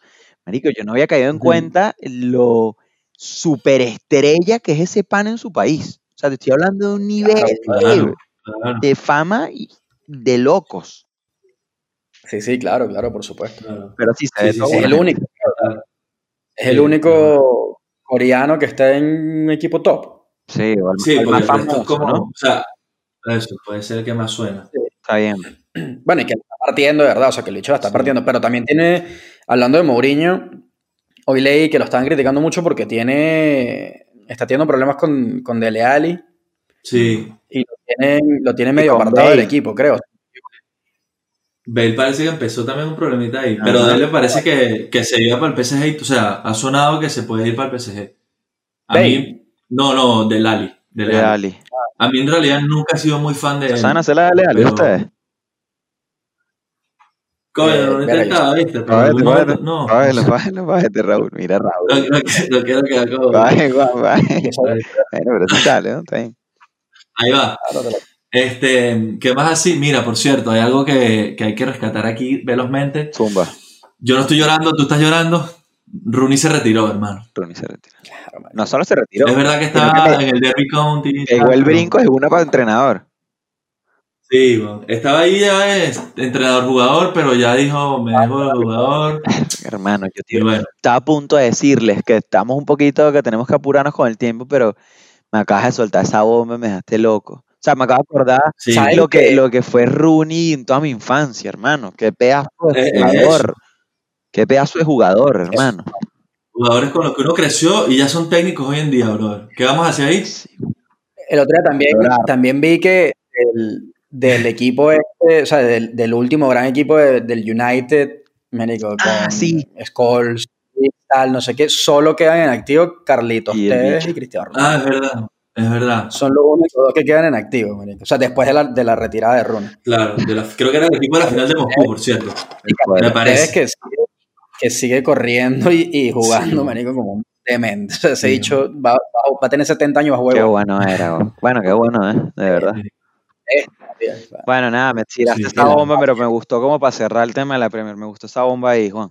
Marico, 0.49 0.71
yo 0.75 0.83
no 0.83 0.93
había 0.93 1.07
caído 1.07 1.29
en 1.29 1.39
cuenta 1.39 1.95
lo 2.01 2.79
superestrella 3.13 4.59
que 4.61 4.73
es 4.73 4.81
ese 4.81 5.05
pan 5.05 5.27
en 5.27 5.37
su 5.37 5.53
país. 5.53 6.01
O 6.15 6.19
sea, 6.19 6.31
te 6.31 6.37
estoy 6.37 6.53
hablando 6.55 6.89
de 6.89 6.95
un 6.95 7.07
nivel 7.07 7.35
Claro, 7.65 8.15
claro, 8.43 8.79
de 8.81 8.95
fama 8.95 9.51
y 9.53 9.69
de 10.07 10.39
locos. 10.39 11.07
Sí, 12.25 12.41
sí, 12.41 12.59
claro, 12.59 12.89
claro, 12.89 13.13
por 13.13 13.23
supuesto. 13.23 13.63
claro. 13.63 13.95
Pero 13.99 14.15
sí, 14.15 14.27
se 14.35 14.53
Sí. 14.55 14.61
Es 14.63 14.85
el 14.85 14.95
único. 14.95 15.21
Es 16.57 16.67
el 16.69 16.81
único 16.81 17.81
coreano 18.03 18.59
que 18.59 18.65
está 18.65 18.95
en 18.97 19.05
un 19.45 19.51
equipo 19.51 19.83
top. 19.83 20.23
Sí, 20.47 20.75
o 20.81 20.93
el, 20.93 20.99
Sí, 20.99 21.13
el 21.19 21.27
más 21.27 21.45
famoso, 21.45 21.85
como, 21.85 22.09
¿no? 22.09 22.23
o 22.23 22.31
sea, 22.35 22.65
eso 23.27 23.55
puede 23.67 23.83
ser 23.83 23.99
el 23.99 24.05
que 24.07 24.15
más 24.15 24.31
suena. 24.31 24.67
Está 24.73 25.17
bien. 25.17 25.37
Bueno, 26.05 26.23
y 26.23 26.25
que 26.25 26.35
la 26.35 26.41
está 26.41 26.55
partiendo, 26.59 27.05
de 27.05 27.09
verdad, 27.11 27.29
o 27.29 27.33
sea, 27.33 27.45
que 27.45 27.51
el 27.51 27.57
bicho 27.57 27.71
la 27.71 27.77
está 27.77 27.89
Sí. 27.89 27.93
partiendo. 27.93 28.25
Pero 28.25 28.41
también 28.41 28.65
tiene, 28.65 29.07
hablando 29.49 29.79
de 29.79 29.85
Mourinho, 29.85 30.51
hoy 31.27 31.41
leí 31.41 31.69
que 31.69 31.79
lo 31.79 31.85
estaban 31.85 32.07
criticando 32.07 32.41
mucho 32.41 32.63
porque 32.63 32.87
tiene, 32.87 34.07
está 34.29 34.47
teniendo 34.47 34.67
problemas 34.67 34.97
con, 34.97 35.43
con 35.43 35.59
Dele 35.59 35.83
Alli 35.83 36.21
Sí, 36.83 37.31
y 37.51 37.65
lo 38.43 38.55
tienen 38.55 38.75
medio 38.75 38.95
apartado 38.95 39.31
del 39.31 39.41
equipo, 39.41 39.75
creo. 39.75 39.99
Bale 41.67 41.93
parece 41.93 42.23
que 42.23 42.29
empezó 42.31 42.65
también 42.65 42.89
un 42.89 42.97
problemita 42.97 43.41
ahí, 43.41 43.55
Ajá. 43.57 43.65
pero 43.65 43.85
a 43.85 43.93
él 43.93 44.01
le 44.01 44.07
parece 44.09 44.43
que, 44.43 44.89
que 44.91 45.05
se 45.05 45.23
iba 45.23 45.39
para 45.39 45.53
el 45.55 45.65
PSG, 45.65 45.99
o 46.01 46.05
sea, 46.05 46.35
ha 46.37 46.55
sonado 46.55 46.99
que 46.99 47.11
se 47.11 47.25
puede 47.25 47.47
ir 47.49 47.57
para 47.57 47.71
el 47.71 47.79
PSG. 47.79 48.15
A 48.87 48.95
Bale. 48.95 49.07
mí, 49.09 49.43
no, 49.69 49.93
no, 49.93 50.27
del 50.29 50.47
Ali. 50.47 50.75
Del 50.91 51.09
De 51.09 51.19
Ali. 51.21 51.59
A 51.99 52.09
mí 52.09 52.21
en 52.21 52.29
realidad 52.29 52.61
nunca 52.63 52.97
he 52.97 52.99
sido 52.99 53.19
muy 53.19 53.35
fan 53.35 53.61
de 53.61 53.67
él. 53.67 53.77
¿Saben 53.77 53.99
hacer 53.99 54.17
la 54.17 54.31
de 54.31 54.45
Ali 54.47 54.55
pero- 54.55 54.69
ustedes? 54.69 55.07
Coño, 57.59 58.01
Eh, 58.01 58.03
intentado, 58.03 58.55
¿viste? 58.55 58.79
Bájate, 58.81 59.13
momento- 59.25 59.59
no. 59.63 59.87
Raúl. 61.03 61.31
Mira, 61.33 61.59
Raúl. 61.59 61.87
No, 61.89 61.97
no, 61.97 62.19
no 62.59 62.63
quiero 62.65 62.83
Bueno, 64.57 65.25
pero 65.25 65.45
sí 65.49 65.57
sale, 65.63 65.93
¿no? 65.93 65.99
Está 66.01 66.17
bien. 66.19 66.37
Ahí 67.17 67.33
va. 67.33 67.59
lo- 67.75 67.83
Este, 68.31 69.17
¿qué 69.21 69.35
más 69.35 69.51
así? 69.53 69.75
Mira, 69.79 70.05
por 70.05 70.17
cierto, 70.17 70.51
hay 70.51 70.61
algo 70.61 70.85
que, 70.85 71.35
que 71.37 71.45
hay 71.45 71.55
que 71.55 71.65
rescatar 71.65 72.07
aquí 72.07 72.43
velozmente. 72.45 73.11
Zumba. 73.15 73.47
Yo 73.99 74.15
no 74.15 74.21
estoy 74.21 74.37
llorando, 74.39 74.71
tú 74.73 74.83
estás 74.83 75.01
llorando. 75.01 75.49
Rooney 76.05 76.37
se 76.37 76.51
retiró, 76.51 76.91
hermano. 76.91 77.25
Rooney 77.35 77.55
se 77.57 77.67
retira. 77.67 77.97
claro. 78.03 78.49
No 78.53 78.67
solo 78.67 78.85
se 78.85 78.95
retiró, 78.95 79.27
Es 79.27 79.35
verdad 79.37 79.59
que 79.59 79.65
estaba 79.65 80.19
que 80.19 80.25
en 80.27 80.35
el 80.37 80.41
Derby 80.41 80.69
County. 80.69 81.25
pegó 81.25 81.51
el 81.51 81.65
brinco, 81.65 81.99
es 81.99 82.07
una 82.07 82.29
para 82.29 82.43
entrenador. 82.43 83.07
Sí, 84.31 84.59
bueno, 84.59 84.83
estaba 84.89 85.21
ahí 85.21 85.41
ya 85.41 85.77
es 85.85 86.03
entrenador-jugador, 86.17 87.13
pero 87.15 87.35
ya 87.35 87.55
dijo, 87.55 88.03
me 88.03 88.13
dejo 88.13 88.45
de 88.45 88.51
jugador. 88.53 89.23
Hermano, 89.65 90.07
yo 90.15 90.23
tío, 90.27 90.45
bueno, 90.45 90.65
estaba 90.77 90.97
a 90.97 91.05
punto 91.05 91.37
de 91.37 91.45
decirles 91.45 92.03
que 92.05 92.17
estamos 92.19 92.57
un 92.59 92.67
poquito, 92.67 93.11
que 93.11 93.23
tenemos 93.23 93.47
que 93.47 93.55
apurarnos 93.55 93.95
con 93.95 94.07
el 94.07 94.19
tiempo, 94.19 94.47
pero 94.47 94.75
me 95.33 95.39
acabas 95.39 95.65
de 95.65 95.73
soltar 95.73 96.05
esa 96.05 96.23
bomba 96.23 96.59
me 96.59 96.69
dejaste 96.69 96.99
loco. 96.99 97.35
O 97.47 97.61
sea, 97.61 97.75
me 97.75 97.85
acabo 97.85 98.03
de 98.03 98.07
acordar 98.17 98.41
sí, 98.57 98.73
¿Sabes? 98.75 98.97
lo 98.97 99.09
que, 99.09 99.33
lo 99.33 99.51
que 99.51 99.63
fue 99.63 99.87
Rooney 99.87 100.53
en 100.53 100.65
toda 100.67 100.81
mi 100.81 100.91
infancia, 100.91 101.49
hermano. 101.49 101.93
Qué 101.97 102.13
pedazo 102.13 102.49
de 102.73 102.81
Eh, 102.81 102.93
eh, 102.95 103.01
jugador. 103.03 103.55
Qué 104.31 104.47
pedazo 104.47 104.79
de 104.79 104.85
jugador, 104.85 105.41
hermano. 105.41 105.85
jugadores 106.53 106.91
con 106.91 107.05
los 107.07 107.17
que 107.17 107.23
uno 107.23 107.33
creció 107.35 107.89
y 107.89 107.97
ya 107.97 108.09
son 108.09 108.29
técnicos 108.29 108.69
hoy 108.69 108.79
en 108.81 108.91
día, 108.91 109.09
brother. 109.09 109.49
¿Qué 109.57 109.65
vamos 109.65 109.87
a 109.87 109.89
hacer 109.91 110.09
ahí? 110.09 110.25
Sí. 110.25 110.51
El 111.31 111.41
otro 111.41 111.51
día 111.57 111.65
también, 111.65 111.97
también 112.27 112.61
vi 112.61 112.79
que 112.79 113.13
el- 113.55 113.93
del 114.11 114.47
equipo 114.47 114.91
este, 114.93 115.43
o 115.43 115.47
sea, 115.47 115.59
del, 115.59 115.95
del 115.95 116.15
último 116.15 116.49
gran 116.49 116.65
equipo 116.67 116.97
de- 116.97 117.21
del 117.21 117.41
United, 117.41 118.23
médico, 118.53 118.89
con 118.89 118.97
Ah, 119.05 119.31
sí. 119.31 119.67
Scholes 119.85 120.47
y 120.75 120.89
tal, 121.09 121.33
no 121.33 121.41
sé 121.41 121.55
qué, 121.55 121.69
solo 121.69 122.15
quedan 122.17 122.41
en 122.41 122.49
activo 122.51 123.05
Carlitos 123.05 123.55
Y 123.57 123.69
Tevez 123.69 124.07
y 124.07 124.15
Cristiano 124.15 124.47
Ronaldo. 124.47 124.69
Ah, 124.69 124.77
es 124.79 124.85
verdad, 125.01 125.27
es 125.57 125.71
verdad. 125.71 126.11
Son 126.11 126.33
los 126.35 126.45
únicos 126.47 126.85
dos 126.85 126.93
que 126.95 127.05
quedan 127.05 127.27
en 127.27 127.35
activo, 127.35 127.77
marico. 127.77 128.03
O 128.03 128.07
sea, 128.07 128.17
después 128.17 128.47
de 128.49 128.55
la, 128.55 128.65
de 128.65 128.85
la 128.85 128.97
retirada 128.97 129.35
de 129.37 129.45
Rooney. 129.45 129.71
Claro, 129.83 130.15
de 130.17 130.35
la- 130.35 130.47
creo 130.57 130.71
que 130.71 130.77
era 130.79 130.87
el 130.87 130.97
equipo 130.97 131.19
de 131.19 131.25
la 131.25 131.31
final 131.31 131.49
de 131.49 131.55
Moscú, 131.57 131.85
por 131.85 132.01
cierto. 132.01 132.33
Me 133.01 133.11
parece. 133.11 133.53
que 133.53 133.67
sigue, 133.69 133.97
que 134.61 134.71
sigue 134.71 135.03
corriendo 135.03 135.71
y, 135.71 135.91
y 135.93 136.13
jugando, 136.13 136.63
Sí. 136.63 136.67
marico, 136.67 136.95
como 136.95 137.13
un 137.15 137.23
demente. 137.47 137.95
O 137.95 137.97
sea, 137.97 138.13
ese 138.13 138.29
Sí. 138.29 138.33
dicho 138.35 138.71
va, 138.75 138.93
va- 138.93 139.39
va 139.43 139.47
a 139.47 139.49
tener 139.49 139.67
70 139.67 140.01
años 140.01 140.15
a 140.15 140.19
Qué 140.19 140.23
juego. 140.23 140.51
bueno 140.51 140.81
era. 140.83 141.19
Bueno, 141.43 141.61
qué 141.63 141.73
bueno, 141.73 142.11
¿eh? 142.11 142.15
De 142.37 142.51
verdad. 142.51 142.75
Bueno, 144.47 144.71
nada, 144.71 144.93
me 144.95 145.05
tiraste 145.05 145.43
Sí, 145.43 145.47
esa 145.49 145.53
claro. 145.55 145.75
bomba, 145.75 145.99
pero 145.99 146.15
me 146.17 146.27
gustó 146.27 146.61
como 146.61 146.79
para 146.79 146.93
cerrar 146.93 147.25
el 147.25 147.35
tema 147.35 147.55
de 147.55 147.61
la 147.61 147.71
Premier. 147.71 147.97
Me 147.97 148.07
gustó 148.07 148.27
esa 148.27 148.43
bomba 148.43 148.71
ahí, 148.71 148.91
Juan. 148.91 149.11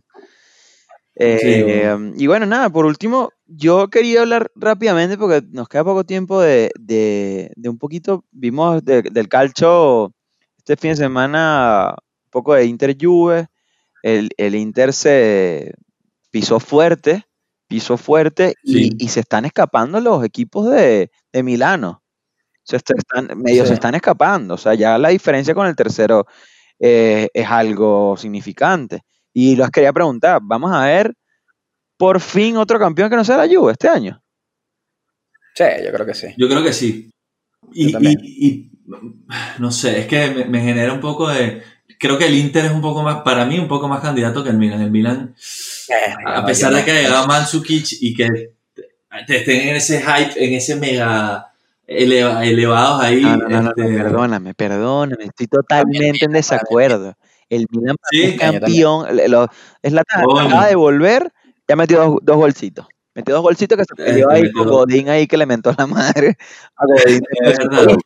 Eh, 1.15 1.39
Sí, 1.41 1.63
bueno. 1.63 2.13
Y 2.15 2.27
bueno, 2.27 2.45
nada, 2.45 2.69
por 2.69 2.85
último, 2.85 3.31
yo 3.47 3.89
quería 3.89 4.21
hablar 4.21 4.51
rápidamente 4.55 5.17
porque 5.17 5.45
nos 5.49 5.67
queda 5.67 5.83
poco 5.83 6.03
tiempo 6.03 6.39
de, 6.41 6.71
de- 6.79 7.51
de 7.55 7.69
un 7.69 7.77
poquito, 7.77 8.23
vimos 8.31 8.83
de- 8.85 9.01
del 9.01 9.27
calcio 9.27 10.13
este 10.57 10.77
fin 10.77 10.91
de 10.91 10.97
semana 10.97 11.95
un 12.25 12.29
poco 12.29 12.53
de 12.53 12.65
Inter 12.65 12.95
Juve. 12.99 13.47
El, 14.03 14.29
el 14.37 14.53
Inter 14.55 14.93
se 14.93 15.73
pisó 16.29 16.59
fuerte, 16.59 17.25
pisó 17.67 17.97
fuerte 17.97 18.53
y, 18.63 19.03
y 19.05 19.07
se 19.09 19.21
están 19.21 19.45
escapando 19.45 19.99
los 19.99 20.23
equipos 20.23 20.69
de, 20.69 21.09
de 21.33 21.43
Milano. 21.43 22.03
Se 22.67 22.75
est- 22.75 22.91
están, 22.97 23.29
medio 23.39 23.63
Sí. 23.63 23.69
se 23.69 23.73
están 23.75 23.95
escapando. 23.95 24.55
O 24.55 24.57
sea, 24.57 24.73
ya 24.73 24.97
la 24.97 25.09
diferencia 25.09 25.53
con 25.55 25.67
el 25.67 25.75
tercero 25.75 26.25
eh, 26.79 27.29
es 27.33 27.47
algo 27.47 28.15
significante. 28.17 29.01
Y 29.33 29.55
los 29.55 29.69
quería 29.69 29.93
preguntar, 29.93 30.39
vamos 30.43 30.71
a 30.73 30.85
ver 30.85 31.13
por 31.97 32.19
fin 32.19 32.57
otro 32.57 32.77
campeón 32.79 33.09
que 33.09 33.15
no 33.15 33.23
sea 33.23 33.37
la 33.37 33.47
Juve 33.47 33.71
este 33.71 33.87
año. 33.87 34.21
Sí, 35.55 35.63
yo 35.83 35.91
creo 35.91 36.05
que 36.05 36.13
sí. 36.13 36.27
Yo 36.37 36.47
creo 36.47 36.63
que 36.63 36.73
sí. 36.73 37.09
Y, 37.73 38.71
no 39.59 39.71
sé, 39.71 39.99
es 39.99 40.07
que 40.07 40.29
me, 40.31 40.45
me 40.45 40.61
genera 40.61 40.93
un 40.93 40.99
poco 41.01 41.29
de. 41.29 41.61
Creo 41.99 42.17
que 42.17 42.27
el 42.27 42.35
Inter 42.35 42.65
es 42.65 42.71
un 42.71 42.81
poco 42.81 43.01
más, 43.01 43.21
para 43.23 43.45
mí, 43.45 43.57
un 43.57 43.67
poco 43.67 43.87
más 43.87 44.01
candidato 44.01 44.43
que 44.43 44.49
el 44.51 44.57
Milan. 44.57 44.81
El 44.81 44.91
Milan, 44.91 45.35
a 46.25 46.45
pesar 46.45 46.73
de 46.73 46.83
que 46.85 46.91
ha 46.91 47.01
llegado 47.01 47.25
Mandzukic 47.27 47.87
y 48.01 48.13
que 48.13 48.27
te- 49.25 49.37
estén 49.37 49.69
en 49.69 49.75
ese 49.75 49.99
hype, 50.01 50.43
en 50.45 50.53
ese 50.53 50.75
mega 50.75 51.47
eleva- 51.87 52.45
elevados 52.45 53.01
ahí. 53.01 53.21
No, 53.23 53.37
no, 53.37 53.47
no, 53.49 53.61
no, 53.61 53.69
este, 53.69 53.97
perdóname, 53.97 54.53
perdóname, 54.53 55.23
estoy 55.25 55.47
totalmente 55.47 56.25
en 56.25 56.31
desacuerdo. 56.33 57.15
El 57.49 57.65
Milan 57.71 57.95
Sí, 58.11 58.23
es 58.23 58.39
campeón, 58.39 59.07
lo- 59.29 59.47
es 59.81 59.93
la 59.93 60.03
Coño. 60.23 60.47
acaba 60.47 60.67
de 60.67 60.75
volver, 60.75 61.31
ya 61.67 61.75
metió 61.75 61.97
dos, 62.03 62.17
dos 62.21 62.35
golcitos. 62.35 62.85
Metió 63.15 63.33
dos 63.35 63.41
golcitos 63.43 63.77
que 63.77 63.85
se 63.85 63.95
peleó 63.95 64.27
Este, 64.29 64.33
ahí 64.35 64.41
metió 64.43 64.63
con. 64.63 64.69
Godín 64.73 65.09
ahí 65.09 65.25
que 65.25 65.37
le 65.37 65.45
mentó 65.45 65.73
la 65.77 65.87
madre 65.87 66.37
a 66.75 66.85
Godín. 66.85 67.21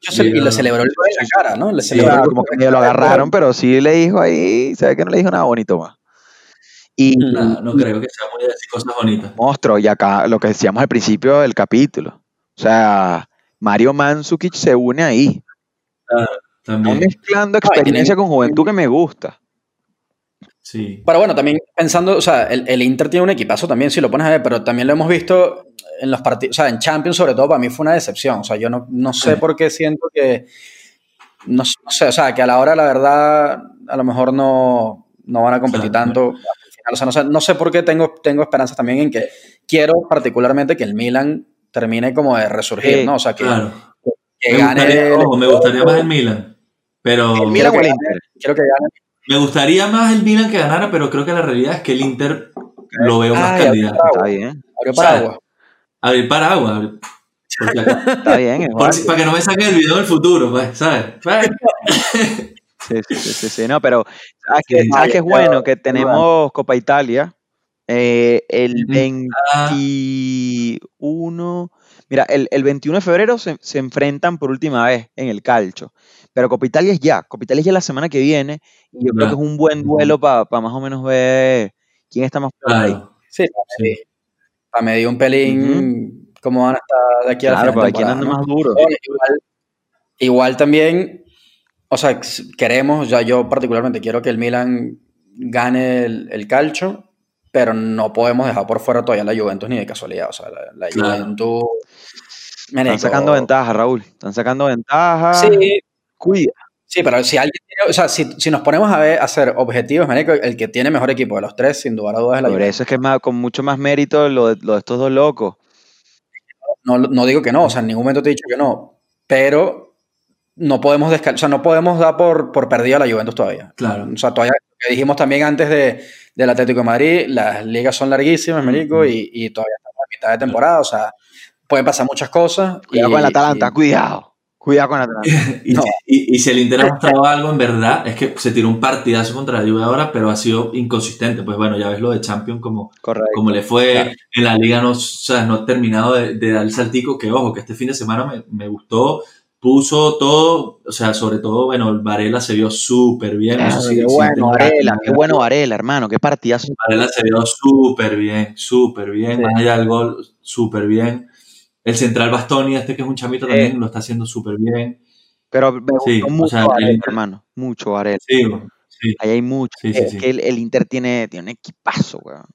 Yo 0.00 0.24
y 0.24 0.40
Sí, 0.40 0.50
celebró 0.52 0.82
en 0.82 0.88
la 0.88 1.26
cara, 1.36 1.56
¿no? 1.56 1.70
Le 1.72 1.82
celebró 1.82 2.14
el 2.14 2.20
como 2.22 2.44
que 2.44 2.70
lo 2.70 2.78
agarraron, 2.78 3.30
pero 3.30 3.52
sí 3.52 3.80
le 3.80 3.92
dijo 3.92 4.20
ahí, 4.20 4.74
se 4.74 4.86
ve 4.86 4.96
que 4.96 5.04
no 5.04 5.10
le 5.10 5.18
dijo 5.18 5.30
nada 5.30 5.44
bonito 5.44 5.78
más. 5.78 5.96
Y, 6.96 7.16
No, 7.16 7.60
no 7.60 7.74
creo 7.74 8.00
que 8.00 8.06
sea 8.08 8.28
muy 8.32 8.42
de 8.42 8.48
decir 8.48 8.68
cosas 8.70 8.94
bonitas. 8.94 9.32
monstruo, 9.36 9.78
y 9.78 9.86
acá 9.86 10.26
lo 10.28 10.38
que 10.38 10.48
decíamos 10.48 10.80
al 10.80 10.88
principio 10.88 11.40
del 11.40 11.54
capítulo. 11.54 12.21
O 12.56 12.60
sea, 12.62 13.28
Mario 13.60 13.92
Mandzukic 13.92 14.54
se 14.54 14.74
une 14.74 15.02
ahí. 15.02 15.42
Están 16.08 16.26
También. 16.82 16.98
mezclando 17.00 17.58
experiencia 17.58 18.14
con 18.16 18.26
juventud 18.28 18.64
que 18.64 18.72
me 18.72 18.86
gusta. 18.86 19.38
Sí. 20.60 21.02
Pero 21.04 21.18
bueno, 21.18 21.34
también 21.34 21.58
pensando, 21.76 22.16
o 22.16 22.20
sea, 22.20 22.44
el, 22.44 22.64
el 22.68 22.82
Inter 22.82 23.08
tiene 23.08 23.24
un 23.24 23.30
equipazo 23.30 23.66
también, 23.66 23.90
si 23.90 24.00
lo 24.00 24.10
pones 24.10 24.26
a 24.26 24.30
ver, 24.30 24.42
pero 24.42 24.62
también 24.62 24.86
lo 24.86 24.92
hemos 24.92 25.08
visto 25.08 25.66
en 26.00 26.10
los 26.10 26.20
partidos, 26.22 26.56
o 26.56 26.62
sea, 26.62 26.68
en 26.68 26.78
Champions 26.78 27.16
sobre 27.16 27.34
todo, 27.34 27.48
para 27.48 27.58
mí 27.58 27.68
fue 27.68 27.84
una 27.84 27.94
decepción. 27.94 28.40
O 28.40 28.44
sea, 28.44 28.56
yo 28.56 28.70
no, 28.70 28.86
no 28.90 29.12
sé 29.12 29.34
Sí. 29.34 29.40
por 29.40 29.56
qué 29.56 29.70
siento 29.70 30.08
que, 30.14 30.46
no, 31.46 31.64
no 31.64 31.90
sé, 31.90 32.06
o 32.06 32.12
sea, 32.12 32.32
que 32.34 32.42
a 32.42 32.46
la 32.46 32.58
hora, 32.58 32.76
la 32.76 32.84
verdad, 32.84 33.62
a 33.88 33.96
lo 33.96 34.04
mejor 34.04 34.32
no, 34.32 35.08
no 35.24 35.42
van 35.42 35.54
a 35.54 35.60
competir 35.60 35.90
Claro. 35.90 36.04
tanto. 36.06 36.34
O 36.92 36.96
sea, 36.96 37.06
no 37.06 37.12
sé, 37.12 37.24
no 37.24 37.40
sé 37.40 37.54
por 37.56 37.70
qué 37.70 37.82
tengo, 37.82 38.14
tengo 38.22 38.42
esperanzas 38.42 38.76
también 38.76 38.98
en 38.98 39.10
que 39.10 39.28
quiero 39.66 39.94
particularmente 40.08 40.76
que 40.76 40.84
el 40.84 40.94
Milan 40.94 41.46
termine 41.72 42.14
como 42.14 42.36
de 42.36 42.48
resurgir, 42.48 42.98
Sí, 42.98 43.04
¿no? 43.06 43.16
O 43.16 43.18
sea, 43.18 43.34
que, 43.34 43.42
Claro. 43.44 43.72
que 44.38 44.52
Me 44.52 44.58
gane. 44.58 44.74
gustaría, 44.82 45.06
el- 45.08 45.12
ojo, 45.14 45.36
me 45.36 45.46
gustaría 45.48 45.84
más 45.84 45.94
el 45.98 46.04
Milan. 46.06 46.56
Pero 47.02 47.34
¿El 47.42 47.50
Milan 47.50 47.72
o 47.72 47.74
el 47.74 47.80
que- 47.82 47.88
Inter? 47.88 48.18
Quiero 48.38 48.54
que 48.54 48.62
gane. 48.62 48.88
me 49.28 49.36
gustaría 49.38 49.86
más 49.88 50.12
el 50.12 50.22
Milan 50.22 50.50
que 50.50 50.58
ganara, 50.58 50.90
pero 50.90 51.10
creo 51.10 51.24
que 51.24 51.32
la 51.32 51.42
realidad 51.42 51.74
es 51.76 51.80
que 51.80 51.92
el 51.92 52.00
Inter 52.02 52.50
lo 52.90 53.18
veo 53.18 53.34
más 53.34 53.52
Ay, 53.58 53.64
candidato. 53.66 53.98
Está 54.14 54.26
bien, 54.26 54.62
Abrió 54.78 54.94
paraguas. 54.94 55.36
Abrir 56.00 56.28
paraguas. 56.28 56.72
abrir- 56.72 57.00
está 58.18 58.36
bien. 58.36 58.62
es 58.62 58.68
Por 58.70 59.06
para 59.06 59.18
que 59.18 59.24
no 59.26 59.32
me 59.32 59.40
saquen 59.40 59.68
el 59.68 59.74
video 59.76 59.96
del 59.96 60.04
futuro, 60.06 60.50
pues, 60.50 60.76
¿sabes? 60.78 61.04
Sí, 62.88 63.00
sí, 63.08 63.14
sí, 63.14 63.32
sí, 63.32 63.48
sí, 63.48 63.68
no, 63.68 63.80
pero 63.80 64.04
¿sabes 64.46 64.62
qué, 64.66 64.82
Sí. 64.82 64.88
sabes 64.90 65.12
qué 65.12 65.18
es 65.18 65.24
bueno? 65.24 65.62
Que 65.62 65.76
tenemos 65.76 66.50
Copa 66.52 66.74
Italia 66.76 67.32
eh, 67.88 68.44
el 68.48 68.84
Ujú. 68.84 68.92
21, 68.92 71.70
mira, 72.08 72.24
el, 72.24 72.48
el 72.50 72.62
21 72.62 72.98
de 72.98 73.02
febrero 73.02 73.38
se, 73.38 73.56
se 73.60 73.78
enfrentan 73.78 74.38
por 74.38 74.50
última 74.50 74.86
vez 74.86 75.08
en 75.16 75.28
el 75.28 75.42
calcio, 75.42 75.92
pero 76.32 76.48
Copa 76.48 76.66
Italia 76.66 76.92
es 76.92 77.00
ya, 77.00 77.22
Copa 77.22 77.44
Italia 77.44 77.60
es 77.60 77.66
ya 77.66 77.72
la 77.72 77.80
semana 77.80 78.08
que 78.08 78.20
viene 78.20 78.60
y 78.92 79.06
yo 79.06 79.12
creo 79.12 79.28
que 79.28 79.34
es 79.34 79.40
un 79.40 79.56
buen 79.56 79.82
duelo 79.82 80.18
para 80.18 80.46
más 80.50 80.72
o 80.72 80.80
menos 80.80 81.02
ver 81.02 81.74
quién 82.10 82.24
está 82.24 82.40
más 82.40 82.50
fuerte 82.60 82.80
ahí. 82.80 83.02
Sí, 83.28 83.44
Sí. 83.78 83.94
para 84.70 84.84
medir 84.84 85.08
un 85.08 85.18
pelín 85.18 86.32
cómo 86.42 86.64
van 86.64 86.74
a 86.74 86.78
estar 86.78 87.26
de 87.28 87.32
aquí 87.32 87.46
a 87.46 87.50
la 87.52 87.56
Claro, 87.56 87.72
final 87.72 87.86
hay 87.86 87.92
quien 87.92 88.06
temporada, 88.08 88.20
anda 88.20 88.32
¿no? 88.32 88.38
más 88.38 88.46
duro. 88.46 88.74
Igual, 88.76 89.40
igual 90.18 90.56
también, 90.56 91.24
o 91.88 91.96
sea, 91.96 92.20
queremos, 92.56 93.08
ya 93.08 93.22
yo 93.22 93.48
particularmente 93.48 94.00
quiero 94.00 94.22
que 94.22 94.30
el 94.30 94.38
Milan 94.38 94.98
gane 95.34 96.04
el, 96.04 96.28
el 96.32 96.46
calcio, 96.46 97.11
pero 97.52 97.72
no 97.74 98.12
podemos 98.12 98.46
dejar 98.48 98.66
por 98.66 98.80
fuera 98.80 99.04
todavía 99.04 99.22
la 99.32 99.40
Juventus 99.40 99.68
ni 99.68 99.78
de 99.78 99.86
casualidad. 99.86 100.28
O 100.30 100.32
sea, 100.32 100.48
la, 100.50 100.60
la 100.74 100.88
Claro. 100.88 101.22
Juventus. 101.22 101.62
Están 102.74 102.98
sacando 102.98 103.32
ventaja, 103.32 103.72
Raúl. 103.72 104.00
Están 104.02 104.32
sacando 104.32 104.64
ventaja. 104.66 105.34
Sí, 105.34 105.80
Cuida. 106.16 106.52
sí, 106.86 107.02
pero 107.02 107.22
si 107.22 107.36
alguien 107.36 107.52
tiene- 107.66 107.90
o 107.90 107.92
sea, 107.92 108.08
si, 108.08 108.32
si 108.40 108.50
nos 108.50 108.62
ponemos 108.62 108.90
a 108.90 108.98
ver, 108.98 109.18
a 109.20 109.24
hacer 109.24 109.52
objetivos, 109.56 110.08
marico, 110.08 110.32
el 110.32 110.56
que 110.56 110.68
tiene 110.68 110.90
mejor 110.90 111.10
equipo 111.10 111.34
de 111.36 111.42
los 111.42 111.54
tres, 111.54 111.80
sin 111.80 111.94
duda 111.96 112.12
a 112.16 112.20
dudas, 112.20 112.38
es 112.38 112.42
la 112.42 112.48
Por 112.48 112.56
Juventus. 112.56 112.74
eso 112.76 112.82
es 112.84 112.88
que 112.88 112.94
es 112.94 113.00
más, 113.00 113.18
con 113.20 113.34
mucho 113.34 113.62
más 113.62 113.76
mérito 113.78 114.28
lo 114.30 114.48
de, 114.48 114.56
lo 114.64 114.72
de 114.72 114.78
estos 114.78 114.98
dos 114.98 115.10
locos. 115.10 115.56
No, 116.84 116.98
no 116.98 117.26
digo 117.26 117.42
que 117.42 117.52
no, 117.52 117.64
o 117.66 117.70
sea, 117.70 117.80
en 117.80 117.88
ningún 117.88 118.04
momento 118.04 118.22
te 118.22 118.30
he 118.30 118.34
dicho 118.34 118.44
que 118.48 118.56
no, 118.56 119.00
pero 119.26 119.96
no 120.56 120.80
podemos 120.80 121.12
descal- 121.12 121.34
o 121.34 121.38
sea, 121.38 121.48
no 121.48 121.60
podemos 121.62 121.98
dar 121.98 122.16
por, 122.16 122.52
por 122.52 122.68
perdida 122.68 122.96
a 122.96 122.98
la 123.00 123.10
Juventus 123.12 123.34
todavía. 123.34 123.72
Claro. 123.76 124.08
O 124.12 124.16
sea, 124.16 124.32
todavía, 124.32 124.52
lo 124.58 124.76
que 124.78 124.90
dijimos 124.94 125.16
también 125.16 125.42
antes 125.44 125.68
de, 125.68 126.04
del 126.34 126.50
Atlético 126.50 126.80
de 126.80 126.84
Madrid, 126.86 127.24
las 127.28 127.64
ligas 127.66 127.94
son 127.96 128.10
larguísimas, 128.10 128.64
marico, 128.64 128.96
Ujú. 128.96 129.04
y, 129.04 129.30
y 129.32 129.50
todavía 129.50 129.74
estamos 129.78 129.96
a 129.98 130.08
mitad 130.10 130.30
de 130.30 130.38
temporada, 130.46 130.80
o 130.80 130.84
sea, 130.84 131.12
pueden 131.68 131.84
pasar 131.84 132.06
muchas 132.10 132.28
cosas. 132.30 132.78
Cuidado 132.86 133.08
y- 133.08 133.12
con 133.12 133.20
el 133.20 133.26
Atalanta, 133.26 133.68
y- 133.68 133.72
cuidado. 133.74 134.28
Cuidado 134.58 134.88
con 134.90 134.98
el 134.98 135.04
Atalanta. 135.04 135.62
Y, 135.64 135.72
No. 135.74 135.82
y- 136.06 136.36
y 136.36 136.38
si 136.38 136.50
el 136.50 136.58
Inter 136.60 136.80
ha 136.82 136.86
mostrado 136.86 137.24
algo, 137.26 137.50
en 137.50 137.58
verdad, 137.58 138.06
es 138.06 138.14
que 138.14 138.32
se 138.38 138.52
tiró 138.52 138.68
un 138.68 138.78
partidazo 138.80 139.34
contra 139.34 139.60
la 139.60 139.68
Juve 139.68 139.82
ahora, 139.82 140.12
pero 140.12 140.30
ha 140.30 140.36
sido 140.36 140.70
inconsistente. 140.72 141.42
Pues 141.42 141.56
bueno, 141.56 141.76
ya 141.78 141.88
ves 141.88 142.00
lo 142.00 142.10
de 142.12 142.20
Champions 142.20 142.60
como, 142.60 142.90
Correcto. 143.00 143.30
como 143.34 143.50
le 143.50 143.62
fue 143.62 143.92
Claro. 143.92 144.10
en 144.36 144.44
la 144.44 144.56
liga, 144.56 144.80
no, 144.80 144.90
o 144.92 144.94
sea, 144.94 145.44
no 145.44 145.54
ha 145.54 145.66
terminado 145.66 146.14
de, 146.14 146.34
de 146.34 146.52
dar 146.52 146.62
el 146.62 146.72
saltico, 146.72 147.18
que 147.18 147.30
ojo, 147.32 147.52
que 147.52 147.60
este 147.60 147.74
fin 147.74 147.88
de 147.88 147.94
semana 147.94 148.24
me, 148.24 148.44
me 148.50 148.68
gustó, 148.68 149.24
puso 149.62 150.18
todo, 150.18 150.80
o 150.84 150.90
sea, 150.90 151.14
sobre 151.14 151.38
todo, 151.38 151.66
bueno, 151.66 151.88
el 151.90 152.00
Varela 152.00 152.40
se 152.40 152.54
vio 152.54 152.68
súper 152.68 153.36
bien. 153.36 153.58
no 153.58 153.66
sé 153.66 153.68
Claro, 153.70 153.82
si- 153.82 153.94
qué 153.94 154.00
si 154.08 154.14
bueno, 154.16 154.46
Varela, 154.48 154.98
qué 155.04 155.10
bueno 155.12 155.38
Varela, 155.38 155.74
hermano, 155.76 156.08
qué 156.08 156.18
partidazo. 156.18 156.74
Varela 156.88 157.06
se 157.06 157.22
vio 157.22 157.46
súper 157.46 158.16
bien, 158.16 158.54
súper 158.56 159.12
bien, 159.12 159.36
Sí. 159.36 159.42
más 159.42 159.54
allá 159.54 159.78
del 159.78 159.86
gol, 159.86 160.26
súper 160.40 160.88
bien. 160.88 161.28
El 161.84 161.94
central 161.94 162.30
Bastoni, 162.32 162.74
este 162.74 162.96
que 162.96 163.02
es 163.02 163.08
un 163.08 163.14
chamito 163.14 163.46
Sí. 163.46 163.52
también, 163.52 163.78
lo 163.78 163.86
está 163.86 164.00
haciendo 164.00 164.26
súper 164.26 164.56
bien. 164.58 165.00
Pero 165.48 165.70
me 165.72 165.80
gustó 165.92 166.10
Sí, 166.10 166.22
o 166.22 166.28
mucho 166.28 166.48
sea, 166.48 166.66
Varela, 166.66 166.92
Inter- 166.92 167.08
hermano. 167.10 167.44
Mucho 167.54 167.92
Varela. 167.92 168.18
Sí, 168.26 168.42
sí, 168.88 169.14
Ahí 169.20 169.30
hay 169.30 169.42
mucho. 169.42 169.78
Sí, 169.80 169.94
sí, 169.94 170.00
es 170.00 170.10
sí. 170.10 170.18
que 170.18 170.30
el, 170.30 170.40
el 170.40 170.58
Inter 170.58 170.86
tiene, 170.86 171.28
tiene 171.28 171.44
un 171.44 171.48
equipazo, 171.50 172.18
weón. 172.24 172.46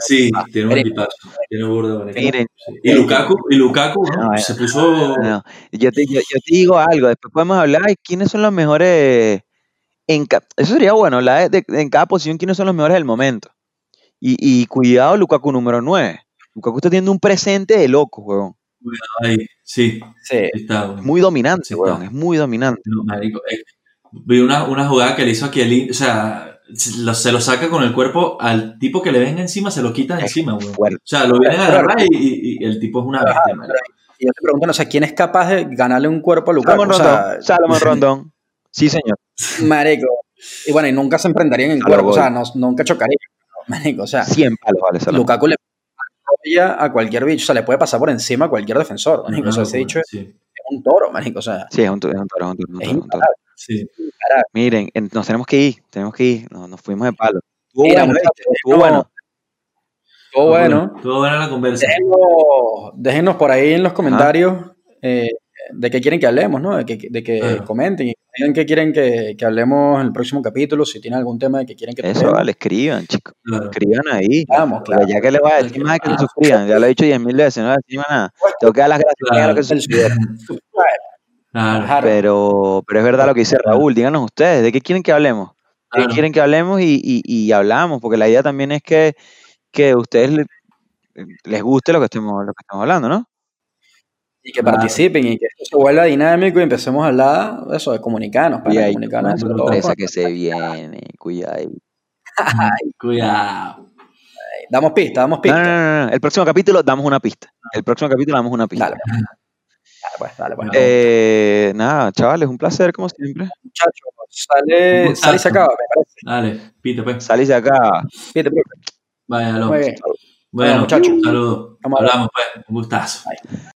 Sí, 0.00 0.24
equipazo. 0.24 0.46
tiene 0.52 0.72
un 0.72 0.78
equipazo, 0.78 1.10
tiene 1.48 1.64
burda. 1.64 2.04
Miren. 2.04 2.46
Y 2.82 2.92
Lukaku, 2.92 3.34
y 3.50 3.56
Lukaku 3.56 4.04
¿no? 4.06 4.22
No, 4.28 4.34
eh, 4.34 4.38
se 4.38 4.54
puso... 4.54 5.16
no, 5.18 5.42
yo, 5.72 5.90
te, 5.92 6.06
yo, 6.06 6.20
yo 6.20 6.38
te 6.44 6.54
digo 6.54 6.78
algo, 6.78 7.08
después 7.08 7.32
podemos 7.32 7.56
hablar 7.58 7.82
de 7.82 7.96
quiénes 7.96 8.30
son 8.30 8.42
los 8.42 8.52
mejores. 8.52 9.40
En, 10.06 10.26
ca- 10.26 10.42
eso 10.56 10.74
sería 10.74 10.92
bueno, 10.92 11.16
hablar 11.18 11.50
de, 11.50 11.62
de- 11.66 11.80
en 11.80 11.88
cada 11.90 12.06
posición 12.06 12.38
quiénes 12.38 12.56
son 12.56 12.66
los 12.66 12.74
mejores 12.74 12.94
del 12.94 13.04
momento. 13.04 13.50
Y, 14.20 14.36
y 14.38 14.66
cuidado, 14.66 15.16
Lukaku 15.16 15.50
número 15.52 15.80
9. 15.82 16.20
Lukaku 16.54 16.76
está 16.78 16.90
teniendo 16.90 17.10
un 17.12 17.18
presente 17.18 17.76
de 17.78 17.88
loco, 17.88 18.22
weón. 18.22 18.54
Ahí, 19.22 19.38
sí, 19.62 20.00
Sí, 20.22 20.36
está. 20.52 20.86
bueno. 20.86 21.00
Es 21.00 21.06
muy 21.06 21.20
dominante, 21.20 21.64
Sí, 21.68 21.74
weón. 21.74 22.02
Es 22.02 22.12
muy 22.12 22.36
dominante. 22.36 22.82
No, 22.84 23.04
marico, 23.04 23.40
eh, 23.50 23.62
vi 24.12 24.40
una, 24.40 24.64
una 24.64 24.88
jugada 24.88 25.16
que 25.16 25.24
le 25.24 25.30
hizo 25.32 25.46
a 25.46 25.50
Kielin, 25.50 25.90
o 25.90 25.94
sea, 25.94 26.48
se 26.48 26.51
lo, 26.98 27.14
se 27.14 27.32
lo 27.32 27.40
saca 27.40 27.68
con 27.68 27.82
el 27.82 27.92
cuerpo 27.92 28.36
al 28.40 28.78
tipo 28.78 29.02
que 29.02 29.12
le 29.12 29.18
venga 29.18 29.40
encima, 29.40 29.70
se 29.70 29.82
lo 29.82 29.92
quita 29.92 30.14
de 30.16 30.20
Es 30.24 30.36
encima, 30.36 30.52
güey. 30.76 30.94
O 30.94 30.98
sea, 31.04 31.24
lo 31.26 31.38
vienen 31.38 31.60
a 31.60 31.66
agarrar 31.66 31.96
y, 32.00 32.06
y- 32.10 32.56
y 32.60 32.64
el 32.64 32.78
tipo 32.80 33.00
es 33.00 33.06
una 33.06 33.22
bestia, 33.24 33.54
marico. 33.54 33.78
y 34.18 34.26
yo 34.26 34.32
te 34.32 34.42
pregunto, 34.42 34.70
o 34.70 34.72
sea, 34.72 34.86
¿quién 34.88 35.04
es 35.04 35.12
capaz 35.12 35.48
de 35.50 35.66
ganarle 35.70 36.08
un 36.08 36.20
cuerpo 36.20 36.50
a 36.50 36.54
Lukaku? 36.54 36.82
Salomón 36.92 36.94
O 36.94 36.98
Rondón. 36.98 37.42
Salomón 37.42 37.80
Rondón. 37.82 38.32
Sí, 38.70 38.88
señor. 38.88 39.16
marico. 39.64 40.06
Y 40.66 40.72
bueno, 40.72 40.88
y 40.88 40.92
nunca 40.92 41.18
se 41.18 41.28
enfrentarían 41.28 41.70
en 41.72 41.80
lo 41.80 41.86
cuerpo, 41.86 42.08
o 42.08 42.12
sea, 42.14 42.30
no- 42.30 42.42
nunca 42.54 42.84
chocarían. 42.84 43.16
Marico, 43.68 44.02
o 44.02 44.06
sea, 44.08 44.24
100 44.24 44.56
palos 44.56 44.80
vale 44.82 44.98
Salomón. 45.00 45.20
Lukaku 45.22 45.46
le 45.46 45.56
a 46.60 46.92
cualquier 46.92 47.24
bicho, 47.24 47.44
o 47.44 47.46
sea, 47.46 47.54
le 47.54 47.62
puede 47.62 47.78
pasar 47.78 48.00
por 48.00 48.10
encima 48.10 48.46
a 48.46 48.48
cualquier 48.48 48.76
defensor, 48.78 49.22
marico. 49.30 49.48
O 49.48 49.52
sea, 49.52 49.60
Una 49.62 49.68
ese 49.68 49.78
bicho 49.78 49.98
locura, 50.00 50.20
es 50.22 50.26
sí, 50.26 50.40
un 50.70 50.82
toro, 50.82 51.12
marico, 51.12 51.38
o 51.38 51.42
sea, 51.42 51.66
Sí, 51.70 51.82
es 51.82 51.90
un 51.90 52.00
toro, 52.00 52.14
es 52.14 52.20
un 52.20 52.26
toro, 52.28 52.44
es 52.46 52.50
un 52.50 52.56
toro, 52.56 52.68
es 52.68 52.68
un 52.68 52.82
es 52.82 52.88
toro, 52.88 52.98
es 52.98 53.04
un 53.04 53.08
toro. 53.08 53.24
Sí. 53.66 53.86
Miren, 54.52 54.88
en- 54.94 55.08
nos 55.12 55.26
tenemos 55.26 55.46
que 55.46 55.56
ir, 55.58 55.74
tenemos 55.90 56.14
que 56.14 56.24
ir. 56.24 56.52
Nos, 56.52 56.68
nos 56.68 56.80
fuimos 56.80 57.06
de 57.06 57.12
palo. 57.12 57.40
Estuvo 57.68 57.84
Mira, 57.84 58.04
bueno. 58.04 58.18
Estuvo 58.18 58.72
no, 58.74 58.78
bueno. 58.78 59.10
Todo 60.34 60.48
bueno. 60.48 60.94
Todo 61.02 61.18
buena 61.18 61.38
la 61.38 61.48
conversa. 61.48 61.86
Déjenos, 61.86 62.92
déjenos 62.94 63.36
por 63.36 63.50
ahí 63.50 63.72
en 63.74 63.82
los 63.82 63.92
comentarios 63.92 64.70
eh, 65.02 65.28
de 65.74 65.90
qué 65.90 66.00
quieren 66.00 66.18
que 66.18 66.26
hablemos, 66.26 66.60
¿no? 66.60 66.76
De 66.76 66.84
que, 66.86 67.08
de 67.10 67.22
que 67.22 67.60
comenten 67.66 68.08
y 68.08 68.14
digan 68.38 68.54
qué 68.54 68.64
quieren 68.64 68.92
que, 68.94 69.34
que 69.36 69.44
hablemos 69.44 70.00
en 70.00 70.06
el 70.06 70.12
próximo 70.12 70.40
capítulo, 70.40 70.86
si 70.86 71.00
tienen 71.02 71.18
algún 71.18 71.38
tema 71.38 71.58
de 71.58 71.66
que 71.66 71.76
quieren 71.76 71.94
que 71.94 72.00
Eso, 72.02 72.12
toquemos. 72.14 72.32
vale, 72.34 72.50
escriban, 72.52 73.06
chicos. 73.06 73.34
Claro. 73.42 73.64
Escriban 73.70 74.02
ahí. 74.10 74.44
Vamos, 74.48 74.80
Pero 74.86 74.98
claro. 75.00 75.12
ya 75.12 75.20
que 75.20 75.30
le 75.30 75.38
voy 75.38 75.50
a 75.52 75.62
decir 75.62 75.84
más 75.84 75.94
de 75.94 76.00
que 76.00 76.10
se 76.10 76.18
suscriban, 76.18 76.66
ya 76.66 76.78
lo 76.78 76.86
he 76.86 76.88
dicho 76.88 77.04
10.000 77.04 77.36
veces, 77.36 77.62
no 77.62 77.70
le 77.70 77.76
decimos 77.86 78.06
nada. 78.08 78.32
Tengo 78.58 78.72
que 78.72 78.80
dar 78.80 78.88
las 78.88 78.98
gracias 79.00 79.28
Claro. 79.28 79.44
a 79.44 79.46
los 79.48 79.56
que 79.56 79.62
se 79.64 79.74
suscribieron. 79.76 80.18
Claro. 81.52 81.98
Pero, 82.02 82.82
pero 82.86 83.00
es 83.00 83.04
verdad 83.04 83.26
lo 83.26 83.34
que 83.34 83.40
dice 83.40 83.58
Raúl, 83.62 83.94
díganos 83.94 84.24
ustedes, 84.24 84.62
¿de 84.62 84.72
qué 84.72 84.80
quieren 84.80 85.02
que 85.02 85.12
hablemos? 85.12 85.50
¿De 85.50 85.54
qué 85.56 85.96
claro. 86.04 86.12
quieren 86.14 86.32
que 86.32 86.40
hablemos 86.40 86.80
y, 86.80 87.00
y, 87.04 87.22
y 87.24 87.52
hablamos? 87.52 88.00
Porque 88.00 88.16
la 88.16 88.28
idea 88.28 88.42
también 88.42 88.72
es 88.72 88.82
que, 88.82 89.14
que 89.70 89.90
a 89.90 89.98
ustedes 89.98 90.30
le- 90.30 90.46
les 91.44 91.62
guste 91.62 91.92
lo 91.92 91.98
que 91.98 92.06
estemos, 92.06 92.32
lo 92.46 92.52
que 92.54 92.62
estamos 92.62 92.82
hablando, 92.82 93.08
¿no? 93.10 93.26
Y 94.42 94.50
que 94.52 94.60
Claro. 94.62 94.78
participen 94.78 95.26
y 95.26 95.38
que 95.38 95.44
esto 95.46 95.64
se 95.70 95.76
vuelva 95.76 96.04
dinámico 96.04 96.58
y 96.58 96.62
empecemos 96.62 97.04
a 97.04 97.08
hablar 97.08 97.60
de 97.66 97.76
eso, 97.76 97.92
de 97.92 98.00
comunicarnos, 98.00 98.62
para 98.62 98.74
Y 98.74 98.78
hay 98.78 98.92
comunicarnos 98.94 99.42
una 99.42 99.56
sorpresa 99.58 99.94
que 99.94 100.08
se 100.08 100.26
viene, 100.32 101.00
cuidado. 101.18 101.68
Cuidado. 102.98 103.90
Damos 104.70 104.92
pista, 104.92 105.20
damos 105.20 105.38
No, 105.38 105.42
pista. 105.42 105.62
no, 105.62 105.64
no, 105.68 106.06
no, 106.06 106.12
el 106.12 106.20
próximo 106.20 106.46
capítulo 106.46 106.82
damos 106.82 107.04
una 107.04 107.20
pista. 107.20 107.52
El 107.72 107.84
próximo 107.84 108.08
capítulo 108.08 108.38
damos 108.38 108.52
una 108.52 108.66
pista. 108.66 108.86
Dale. 108.86 108.96
Pues, 110.22 110.36
dale, 110.36 110.54
pues. 110.54 110.68
Eh, 110.72 111.72
nada, 111.74 112.12
chavales, 112.12 112.48
un 112.48 112.56
placer 112.56 112.92
como 112.92 113.08
siempre. 113.08 113.48
Muchachos, 113.64 114.08
sale, 114.28 115.16
sale 115.16 115.36
y 115.36 115.38
se 115.40 115.48
acaba, 115.48 115.66
me 115.66 115.84
parece. 115.92 116.14
Dale, 116.22 116.72
pite, 116.80 117.02
pues. 117.02 117.24
Salís 117.24 117.48
de 117.48 117.54
acá. 117.56 118.04
Fíjate, 118.32 118.50
profe. 118.52 118.70
Vaya, 119.26 119.52
Muy 119.66 119.78
bien. 119.78 119.94
Bueno, 120.52 120.80
muchachos. 120.82 121.12
saludos. 121.24 121.78
Hablamos, 121.82 122.28
pues. 122.32 122.64
Un 122.68 122.74
gustazo. 122.76 123.28
Bye. 123.28 123.72